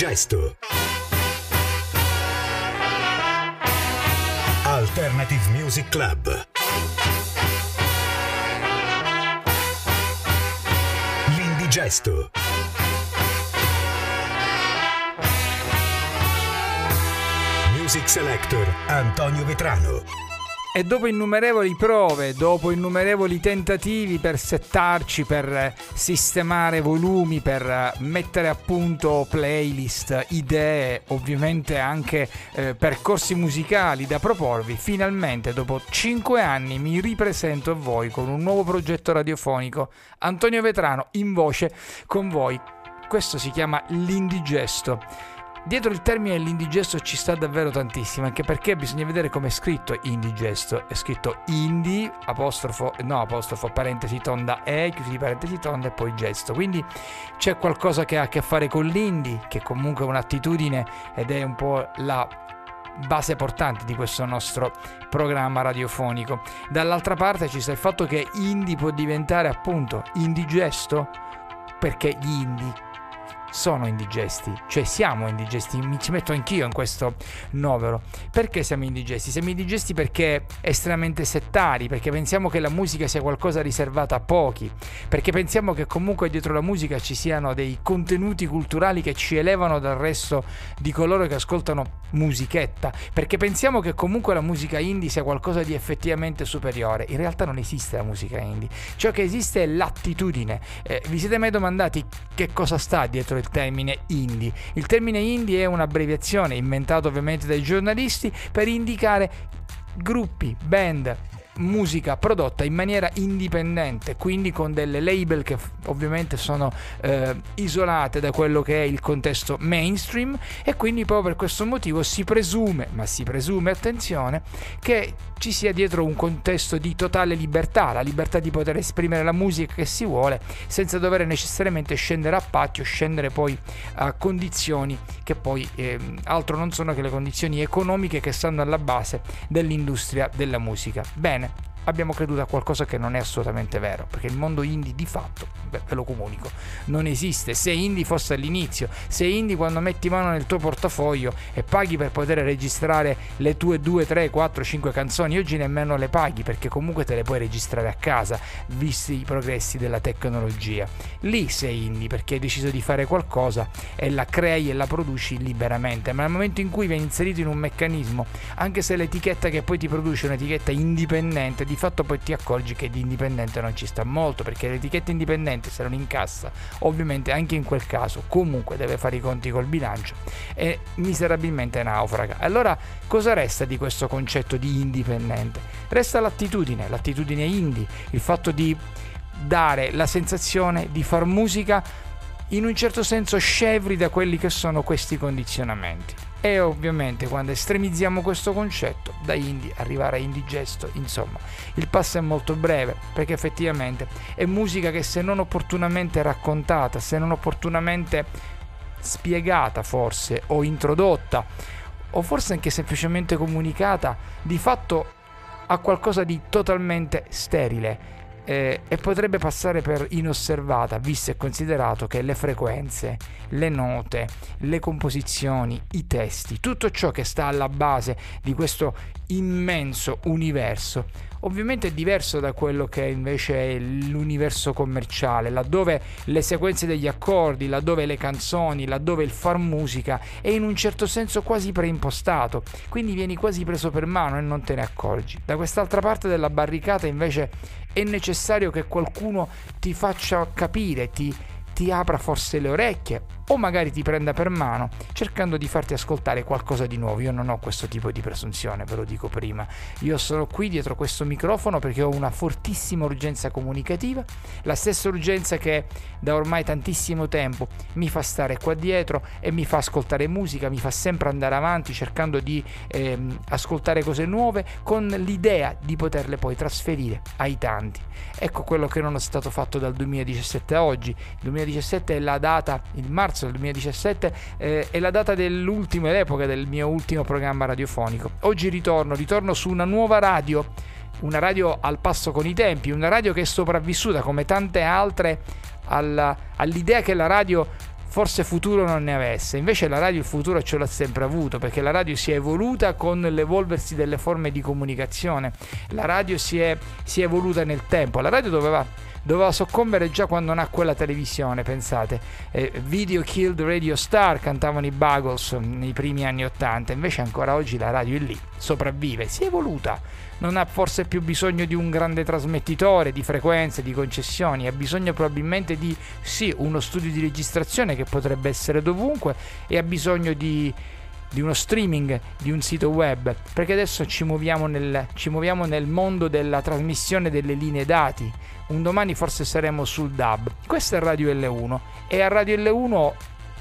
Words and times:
L'indigesto. 0.00 0.56
Alternative 4.64 5.50
Music 5.50 5.90
Club. 5.90 6.46
L'indigesto. 11.36 12.30
Music 17.74 18.08
Selector 18.08 18.74
Antonio 18.86 19.44
Vetrano. 19.44 20.29
E 20.72 20.84
dopo 20.84 21.08
innumerevoli 21.08 21.74
prove, 21.74 22.32
dopo 22.32 22.70
innumerevoli 22.70 23.40
tentativi 23.40 24.18
per 24.18 24.38
settarci, 24.38 25.24
per 25.24 25.74
sistemare 25.94 26.80
volumi, 26.80 27.40
per 27.40 27.94
mettere 27.98 28.48
a 28.48 28.54
punto 28.54 29.26
playlist, 29.28 30.26
idee, 30.28 31.02
ovviamente 31.08 31.76
anche 31.76 32.28
eh, 32.52 32.76
percorsi 32.76 33.34
musicali 33.34 34.06
da 34.06 34.20
proporvi, 34.20 34.76
finalmente 34.76 35.52
dopo 35.52 35.80
5 35.90 36.40
anni 36.40 36.78
mi 36.78 37.00
ripresento 37.00 37.72
a 37.72 37.74
voi 37.74 38.08
con 38.08 38.28
un 38.28 38.40
nuovo 38.40 38.62
progetto 38.62 39.10
radiofonico. 39.10 39.90
Antonio 40.18 40.62
Vetrano 40.62 41.08
in 41.12 41.34
voce 41.34 41.74
con 42.06 42.28
voi. 42.28 42.60
Questo 43.08 43.38
si 43.38 43.50
chiama 43.50 43.82
L'Indigesto 43.88 45.02
Dietro 45.62 45.92
il 45.92 46.00
termine 46.00 46.38
l'indigesto 46.38 46.98
ci 47.00 47.16
sta 47.16 47.34
davvero 47.34 47.70
tantissimo, 47.70 48.24
anche 48.24 48.42
perché 48.42 48.76
bisogna 48.76 49.04
vedere 49.04 49.28
come 49.28 49.48
è 49.48 49.50
scritto 49.50 49.98
indigesto. 50.02 50.88
È 50.88 50.94
scritto 50.94 51.42
indi, 51.46 52.10
apostrofo, 52.24 52.94
no 53.02 53.20
apostrofo, 53.20 53.68
parentesi 53.68 54.18
tonda 54.18 54.62
e, 54.62 54.90
chiusi 54.94 55.18
parentesi 55.18 55.58
tonda 55.58 55.88
e 55.88 55.90
poi 55.90 56.14
gesto. 56.14 56.54
Quindi 56.54 56.82
c'è 57.36 57.58
qualcosa 57.58 58.06
che 58.06 58.16
ha 58.16 58.22
a 58.22 58.28
che 58.28 58.40
fare 58.40 58.68
con 58.68 58.86
l'indi, 58.86 59.38
che 59.48 59.60
comunque 59.62 60.04
è 60.04 60.08
un'attitudine 60.08 60.86
ed 61.14 61.30
è 61.30 61.42
un 61.42 61.54
po' 61.54 61.86
la 61.96 62.26
base 63.06 63.36
portante 63.36 63.84
di 63.84 63.94
questo 63.94 64.24
nostro 64.24 64.72
programma 65.10 65.60
radiofonico. 65.60 66.40
Dall'altra 66.70 67.14
parte 67.14 67.48
ci 67.48 67.60
sta 67.60 67.72
il 67.72 67.78
fatto 67.78 68.06
che 68.06 68.26
indie 68.34 68.76
può 68.76 68.90
diventare 68.90 69.48
appunto 69.48 70.04
indigesto 70.14 71.08
perché 71.78 72.16
gli 72.18 72.42
indie 72.42 72.88
sono 73.50 73.86
indigesti, 73.86 74.52
cioè 74.68 74.84
siamo 74.84 75.28
indigesti, 75.28 75.78
mi 75.78 75.98
ci 75.98 76.10
metto 76.10 76.32
anch'io 76.32 76.64
in 76.64 76.72
questo 76.72 77.14
novero. 77.50 78.02
Perché 78.30 78.62
siamo 78.62 78.84
indigesti? 78.84 79.30
Siamo 79.30 79.48
indigesti 79.50 79.94
perché 79.94 80.44
estremamente 80.60 81.24
settari, 81.24 81.88
perché 81.88 82.10
pensiamo 82.10 82.48
che 82.48 82.60
la 82.60 82.70
musica 82.70 83.08
sia 83.08 83.20
qualcosa 83.20 83.60
riservato 83.60 84.14
a 84.14 84.20
pochi, 84.20 84.70
perché 85.08 85.32
pensiamo 85.32 85.72
che 85.72 85.86
comunque 85.86 86.30
dietro 86.30 86.52
la 86.54 86.60
musica 86.60 86.98
ci 86.98 87.14
siano 87.14 87.54
dei 87.54 87.78
contenuti 87.82 88.46
culturali 88.46 89.02
che 89.02 89.14
ci 89.14 89.36
elevano 89.36 89.78
dal 89.78 89.96
resto 89.96 90.44
di 90.78 90.92
coloro 90.92 91.26
che 91.26 91.34
ascoltano 91.34 91.98
musichetta, 92.10 92.92
perché 93.12 93.36
pensiamo 93.36 93.80
che 93.80 93.94
comunque 93.94 94.34
la 94.34 94.40
musica 94.40 94.78
indie 94.78 95.08
sia 95.08 95.22
qualcosa 95.22 95.62
di 95.62 95.74
effettivamente 95.74 96.44
superiore. 96.44 97.06
In 97.08 97.16
realtà 97.16 97.44
non 97.44 97.58
esiste 97.58 97.96
la 97.96 98.02
musica 98.02 98.38
indie, 98.38 98.68
ciò 98.96 99.10
che 99.10 99.22
esiste 99.22 99.62
è 99.62 99.66
l'attitudine. 99.66 100.60
Eh, 100.82 101.02
vi 101.08 101.18
siete 101.18 101.38
mai 101.38 101.50
domandati 101.50 102.04
che 102.34 102.50
cosa 102.52 102.78
sta 102.78 103.06
dietro 103.06 103.38
il 103.40 103.48
termine 103.48 103.98
indie. 104.08 104.52
Il 104.74 104.86
termine 104.86 105.18
indie 105.18 105.62
è 105.62 105.66
un'abbreviazione 105.66 106.54
inventata 106.54 107.08
ovviamente 107.08 107.46
dai 107.46 107.62
giornalisti 107.62 108.32
per 108.52 108.68
indicare 108.68 109.30
gruppi, 109.96 110.56
band, 110.64 111.16
musica 111.60 112.16
prodotta 112.16 112.64
in 112.64 112.74
maniera 112.74 113.08
indipendente, 113.14 114.16
quindi 114.16 114.52
con 114.52 114.72
delle 114.72 115.00
label 115.00 115.42
che 115.42 115.56
ovviamente 115.86 116.36
sono 116.36 116.72
eh, 117.00 117.34
isolate 117.54 118.20
da 118.20 118.30
quello 118.32 118.62
che 118.62 118.82
è 118.82 118.86
il 118.86 119.00
contesto 119.00 119.56
mainstream 119.60 120.38
e 120.64 120.74
quindi 120.74 121.04
proprio 121.04 121.28
per 121.28 121.36
questo 121.36 121.64
motivo 121.66 122.02
si 122.02 122.24
presume, 122.24 122.88
ma 122.92 123.06
si 123.06 123.22
presume, 123.22 123.70
attenzione, 123.70 124.42
che 124.80 125.14
ci 125.38 125.52
sia 125.52 125.72
dietro 125.72 126.04
un 126.04 126.14
contesto 126.14 126.76
di 126.76 126.94
totale 126.94 127.34
libertà, 127.34 127.92
la 127.92 128.02
libertà 128.02 128.38
di 128.40 128.50
poter 128.50 128.76
esprimere 128.76 129.22
la 129.22 129.32
musica 129.32 129.74
che 129.74 129.86
si 129.86 130.04
vuole 130.04 130.40
senza 130.66 130.98
dover 130.98 131.26
necessariamente 131.26 131.94
scendere 131.94 132.36
a 132.36 132.42
patti 132.42 132.82
o 132.82 132.84
scendere 132.84 133.30
poi 133.30 133.56
a 133.94 134.12
condizioni 134.12 134.98
che 135.22 135.34
poi 135.34 135.66
eh, 135.76 135.98
altro 136.24 136.56
non 136.56 136.72
sono 136.72 136.94
che 136.94 137.02
le 137.02 137.10
condizioni 137.10 137.60
economiche 137.60 138.20
che 138.20 138.32
stanno 138.32 138.62
alla 138.62 138.78
base 138.78 139.22
dell'industria 139.48 140.30
della 140.34 140.58
musica. 140.58 141.02
Bene, 141.14 141.49
abbiamo 141.84 142.12
creduto 142.12 142.40
a 142.40 142.46
qualcosa 142.46 142.84
che 142.84 142.98
non 142.98 143.14
è 143.16 143.18
assolutamente 143.18 143.78
vero, 143.78 144.06
perché 144.08 144.26
il 144.26 144.36
mondo 144.36 144.62
indie 144.62 144.94
di 144.94 145.06
fatto, 145.06 145.46
beh, 145.68 145.82
ve 145.88 145.94
lo 145.94 146.04
comunico, 146.04 146.50
non 146.86 147.06
esiste. 147.06 147.54
Se 147.54 147.70
indie 147.70 148.04
fosse 148.04 148.34
all'inizio, 148.34 148.88
se 149.08 149.24
indie 149.24 149.56
quando 149.56 149.80
metti 149.80 150.08
mano 150.08 150.30
nel 150.30 150.46
tuo 150.46 150.58
portafoglio 150.58 151.34
e 151.54 151.62
paghi 151.62 151.96
per 151.96 152.10
poter 152.10 152.38
registrare 152.38 153.16
le 153.38 153.56
tue 153.56 153.80
2, 153.80 154.06
3, 154.06 154.30
4, 154.30 154.64
5 154.64 154.92
canzoni, 154.92 155.38
oggi 155.38 155.56
nemmeno 155.56 155.96
le 155.96 156.08
paghi 156.08 156.42
perché 156.42 156.68
comunque 156.68 157.04
te 157.04 157.14
le 157.14 157.22
puoi 157.22 157.38
registrare 157.38 157.88
a 157.88 157.94
casa, 157.94 158.38
visti 158.66 159.20
i 159.20 159.24
progressi 159.24 159.78
della 159.78 160.00
tecnologia. 160.00 160.86
Lì 161.20 161.48
sei 161.48 161.86
indie 161.86 162.08
perché 162.08 162.34
hai 162.34 162.40
deciso 162.40 162.70
di 162.70 162.80
fare 162.80 163.06
qualcosa 163.06 163.68
e 163.96 164.10
la 164.10 164.24
crei 164.24 164.70
e 164.70 164.74
la 164.74 164.86
produci 164.86 165.38
liberamente, 165.38 166.12
ma 166.12 166.22
nel 166.22 166.32
momento 166.32 166.60
in 166.60 166.70
cui 166.70 166.86
vieni 166.86 167.02
inserito 167.02 167.40
in 167.40 167.46
un 167.46 167.58
meccanismo, 167.58 168.26
anche 168.56 168.82
se 168.82 168.96
l'etichetta 168.96 169.48
che 169.48 169.62
poi 169.62 169.78
ti 169.78 169.88
produce 169.88 170.26
è 170.26 170.28
un'etichetta 170.28 170.70
indipendente, 170.70 171.64
di 171.70 171.76
fatto 171.76 172.02
poi 172.02 172.18
ti 172.18 172.32
accorgi 172.32 172.74
che 172.74 172.90
di 172.90 172.98
indipendente 172.98 173.60
non 173.60 173.76
ci 173.76 173.86
sta 173.86 174.02
molto 174.02 174.42
perché 174.42 174.68
l'etichetta 174.68 175.12
indipendente 175.12 175.70
se 175.70 175.84
non 175.84 175.92
incassa 175.92 176.50
ovviamente 176.80 177.30
anche 177.30 177.54
in 177.54 177.62
quel 177.62 177.86
caso 177.86 178.24
comunque 178.26 178.76
deve 178.76 178.98
fare 178.98 179.14
i 179.14 179.20
conti 179.20 179.52
col 179.52 179.66
bilancio 179.66 180.16
e 180.56 180.80
miserabilmente 180.96 181.80
naufraga. 181.84 182.38
Allora 182.40 182.76
cosa 183.06 183.34
resta 183.34 183.66
di 183.66 183.78
questo 183.78 184.08
concetto 184.08 184.56
di 184.56 184.80
indipendente? 184.80 185.60
Resta 185.86 186.18
l'attitudine, 186.18 186.88
l'attitudine 186.88 187.44
indie, 187.44 187.86
il 188.10 188.20
fatto 188.20 188.50
di 188.50 188.76
dare 189.40 189.92
la 189.92 190.06
sensazione 190.06 190.88
di 190.90 191.04
far 191.04 191.24
musica 191.24 191.84
in 192.48 192.64
un 192.64 192.74
certo 192.74 193.04
senso 193.04 193.38
scevri 193.38 193.96
da 193.96 194.08
quelli 194.08 194.38
che 194.38 194.50
sono 194.50 194.82
questi 194.82 195.16
condizionamenti. 195.16 196.29
E 196.42 196.58
ovviamente 196.58 197.28
quando 197.28 197.52
estremizziamo 197.52 198.22
questo 198.22 198.54
concetto, 198.54 199.12
da 199.22 199.34
indie 199.34 199.74
arrivare 199.76 200.16
a 200.16 200.20
indigesto, 200.20 200.88
insomma, 200.94 201.38
il 201.74 201.86
passo 201.88 202.16
è 202.16 202.22
molto 202.22 202.54
breve, 202.54 202.96
perché 203.12 203.34
effettivamente 203.34 204.06
è 204.34 204.46
musica 204.46 204.90
che 204.90 205.02
se 205.02 205.20
non 205.20 205.38
opportunamente 205.38 206.22
raccontata, 206.22 206.98
se 206.98 207.18
non 207.18 207.30
opportunamente 207.30 208.24
spiegata 209.00 209.82
forse 209.82 210.42
o 210.46 210.62
introdotta, 210.62 211.44
o 212.12 212.22
forse 212.22 212.54
anche 212.54 212.70
semplicemente 212.70 213.36
comunicata, 213.36 214.16
di 214.40 214.56
fatto 214.56 215.12
ha 215.66 215.78
qualcosa 215.78 216.24
di 216.24 216.40
totalmente 216.48 217.26
sterile 217.28 218.19
eh, 218.50 218.80
e 218.88 218.96
potrebbe 218.96 219.38
passare 219.38 219.80
per 219.80 220.08
inosservata, 220.10 220.98
visto 220.98 221.30
e 221.30 221.36
considerato 221.36 222.08
che 222.08 222.20
le 222.20 222.34
frequenze, 222.34 223.16
le 223.50 223.68
note, 223.68 224.26
le 224.58 224.80
composizioni, 224.80 225.80
i 225.92 226.08
testi, 226.08 226.58
tutto 226.58 226.90
ciò 226.90 227.12
che 227.12 227.22
sta 227.22 227.46
alla 227.46 227.68
base 227.68 228.16
di 228.42 228.52
questo 228.52 228.92
immenso 229.30 230.18
universo 230.24 231.28
ovviamente 231.40 231.88
è 231.88 231.92
diverso 231.92 232.40
da 232.40 232.52
quello 232.52 232.86
che 232.86 233.04
invece 233.04 233.76
è 233.76 233.78
l'universo 233.78 234.72
commerciale, 234.72 235.50
laddove 235.50 236.00
le 236.24 236.42
sequenze 236.42 236.86
degli 236.86 237.06
accordi, 237.06 237.68
laddove 237.68 238.06
le 238.06 238.16
canzoni, 238.16 238.86
laddove 238.86 239.24
il 239.24 239.30
far 239.30 239.58
musica 239.58 240.20
è 240.40 240.48
in 240.48 240.62
un 240.62 240.74
certo 240.74 241.06
senso 241.06 241.42
quasi 241.42 241.72
preimpostato, 241.72 242.62
quindi 242.88 243.14
vieni 243.14 243.36
quasi 243.36 243.64
preso 243.64 243.90
per 243.90 244.06
mano 244.06 244.38
e 244.38 244.40
non 244.40 244.62
te 244.62 244.74
ne 244.74 244.82
accorgi. 244.82 245.38
Da 245.44 245.56
quest'altra 245.56 246.00
parte 246.00 246.28
della 246.28 246.50
barricata 246.50 247.06
invece 247.06 247.50
è 247.92 248.02
necessario 248.02 248.70
che 248.70 248.84
qualcuno 248.84 249.48
ti 249.78 249.94
faccia 249.94 250.46
capire, 250.52 251.10
ti, 251.10 251.34
ti 251.72 251.90
apra 251.90 252.18
forse 252.18 252.58
le 252.58 252.68
orecchie 252.68 253.38
o 253.50 253.56
magari 253.56 253.90
ti 253.90 254.02
prenda 254.02 254.32
per 254.32 254.48
mano 254.48 254.88
cercando 255.12 255.56
di 255.56 255.68
farti 255.68 255.94
ascoltare 255.94 256.44
qualcosa 256.44 256.86
di 256.86 256.96
nuovo. 256.96 257.20
Io 257.20 257.32
non 257.32 257.48
ho 257.48 257.58
questo 257.58 257.86
tipo 257.88 258.10
di 258.10 258.20
presunzione, 258.20 258.84
ve 258.84 258.96
lo 258.96 259.04
dico 259.04 259.28
prima. 259.28 259.66
Io 260.00 260.16
sono 260.18 260.46
qui 260.46 260.68
dietro 260.68 260.94
questo 260.94 261.24
microfono 261.24 261.78
perché 261.78 262.02
ho 262.02 262.10
una 262.10 262.30
fortissima 262.30 263.04
urgenza 263.04 263.50
comunicativa, 263.50 264.24
la 264.62 264.74
stessa 264.74 265.08
urgenza 265.08 265.56
che 265.56 265.86
da 266.18 266.34
ormai 266.34 266.64
tantissimo 266.64 267.28
tempo 267.28 267.68
mi 267.94 268.08
fa 268.08 268.22
stare 268.22 268.56
qua 268.58 268.74
dietro 268.74 269.22
e 269.40 269.50
mi 269.50 269.64
fa 269.64 269.78
ascoltare 269.78 270.28
musica, 270.28 270.68
mi 270.68 270.78
fa 270.78 270.90
sempre 270.90 271.28
andare 271.28 271.54
avanti 271.54 271.92
cercando 271.92 272.40
di 272.40 272.62
ehm, 272.88 273.40
ascoltare 273.48 274.02
cose 274.02 274.26
nuove 274.26 274.64
con 274.82 275.06
l'idea 275.06 275.76
di 275.80 275.96
poterle 275.96 276.36
poi 276.36 276.54
trasferire 276.54 277.22
ai 277.36 277.58
tanti. 277.58 278.00
Ecco 278.38 278.62
quello 278.62 278.86
che 278.86 279.00
non 279.00 279.16
è 279.16 279.20
stato 279.20 279.50
fatto 279.50 279.78
dal 279.78 279.92
2017 279.92 280.74
a 280.74 280.84
oggi. 280.84 281.10
Il 281.10 281.38
2017 281.40 282.16
è 282.16 282.18
la 282.20 282.38
data, 282.38 282.80
il 282.94 283.10
marzo 283.10 283.39
marzo 283.40 283.46
del 283.46 283.52
2017 283.52 284.32
eh, 284.58 284.88
è 284.90 284.98
la 284.98 285.10
data 285.10 285.34
dell'ultimo, 285.34 286.08
è 286.08 286.12
l'epoca 286.12 286.46
del 286.46 286.66
mio 286.66 286.88
ultimo 286.88 287.22
programma 287.22 287.64
radiofonico. 287.64 288.32
Oggi 288.40 288.68
ritorno, 288.68 289.14
ritorno 289.14 289.54
su 289.54 289.70
una 289.70 289.84
nuova 289.84 290.18
radio, 290.18 290.72
una 291.20 291.38
radio 291.38 291.78
al 291.80 291.98
passo 291.98 292.32
con 292.32 292.46
i 292.46 292.54
tempi, 292.54 292.90
una 292.90 293.08
radio 293.08 293.32
che 293.32 293.42
è 293.42 293.44
sopravvissuta 293.44 294.20
come 294.20 294.44
tante 294.44 294.82
altre 294.82 295.40
alla, 295.86 296.36
all'idea 296.56 297.00
che 297.00 297.14
la 297.14 297.26
radio 297.26 297.66
forse 298.10 298.42
futuro 298.42 298.84
non 298.84 299.04
ne 299.04 299.14
avesse. 299.14 299.56
Invece 299.56 299.86
la 299.88 299.98
radio 299.98 300.18
il 300.18 300.26
futuro 300.26 300.60
ce 300.62 300.76
l'ha 300.76 300.86
sempre 300.86 301.24
avuto 301.24 301.58
perché 301.58 301.80
la 301.80 301.92
radio 301.92 302.16
si 302.16 302.32
è 302.32 302.34
evoluta 302.34 302.94
con 302.94 303.20
l'evolversi 303.20 303.94
delle 303.94 304.18
forme 304.18 304.50
di 304.50 304.60
comunicazione. 304.60 305.52
La 305.90 306.04
radio 306.04 306.36
si 306.36 306.58
è, 306.58 306.76
si 307.04 307.20
è 307.20 307.24
evoluta 307.24 307.64
nel 307.64 307.86
tempo. 307.86 308.20
La 308.20 308.28
radio 308.28 308.50
doveva 308.50 308.84
doveva 309.22 309.52
soccombere 309.52 310.10
già 310.10 310.26
quando 310.26 310.54
nacque 310.54 310.84
la 310.84 310.94
televisione, 310.94 311.62
pensate. 311.62 312.20
Eh, 312.50 312.72
Video 312.84 313.22
Killed 313.22 313.60
Radio 313.60 313.96
Star 313.96 314.40
cantavano 314.40 314.86
i 314.86 314.90
Buggles 314.90 315.52
nei 315.52 315.92
primi 315.92 316.24
anni 316.24 316.44
80, 316.44 316.92
invece 316.92 317.20
ancora 317.20 317.54
oggi 317.54 317.78
la 317.78 317.90
radio 317.90 318.16
è 318.16 318.20
lì, 318.20 318.38
sopravvive, 318.56 319.28
si 319.28 319.42
è 319.42 319.46
evoluta. 319.46 320.00
Non 320.38 320.56
ha 320.56 320.64
forse 320.64 321.04
più 321.04 321.20
bisogno 321.20 321.66
di 321.66 321.74
un 321.74 321.90
grande 321.90 322.24
trasmettitore, 322.24 323.12
di 323.12 323.22
frequenze, 323.22 323.82
di 323.82 323.92
concessioni, 323.92 324.66
ha 324.66 324.72
bisogno 324.72 325.12
probabilmente 325.12 325.76
di 325.76 325.94
sì, 326.22 326.52
uno 326.56 326.80
studio 326.80 327.10
di 327.10 327.20
registrazione 327.20 327.94
che 327.94 328.04
potrebbe 328.04 328.48
essere 328.48 328.80
dovunque 328.80 329.34
e 329.66 329.76
ha 329.76 329.82
bisogno 329.82 330.32
di 330.32 330.72
di 331.30 331.40
uno 331.40 331.54
streaming, 331.54 332.20
di 332.38 332.50
un 332.50 332.60
sito 332.60 332.88
web, 332.88 333.34
perché 333.52 333.72
adesso 333.72 334.06
ci 334.06 334.24
muoviamo, 334.24 334.66
nel, 334.66 335.06
ci 335.14 335.30
muoviamo 335.30 335.64
nel 335.64 335.86
mondo 335.86 336.28
della 336.28 336.60
trasmissione 336.62 337.30
delle 337.30 337.54
linee 337.54 337.84
dati. 337.84 338.30
Un 338.68 338.82
domani 338.82 339.14
forse 339.14 339.44
saremo 339.44 339.84
sul 339.84 340.10
DAB. 340.10 340.50
Questo 340.66 340.96
è 340.96 341.00
Radio 341.00 341.32
L1 341.32 341.78
e 342.08 342.20
a 342.20 342.28
Radio 342.28 342.56
L1 342.56 343.12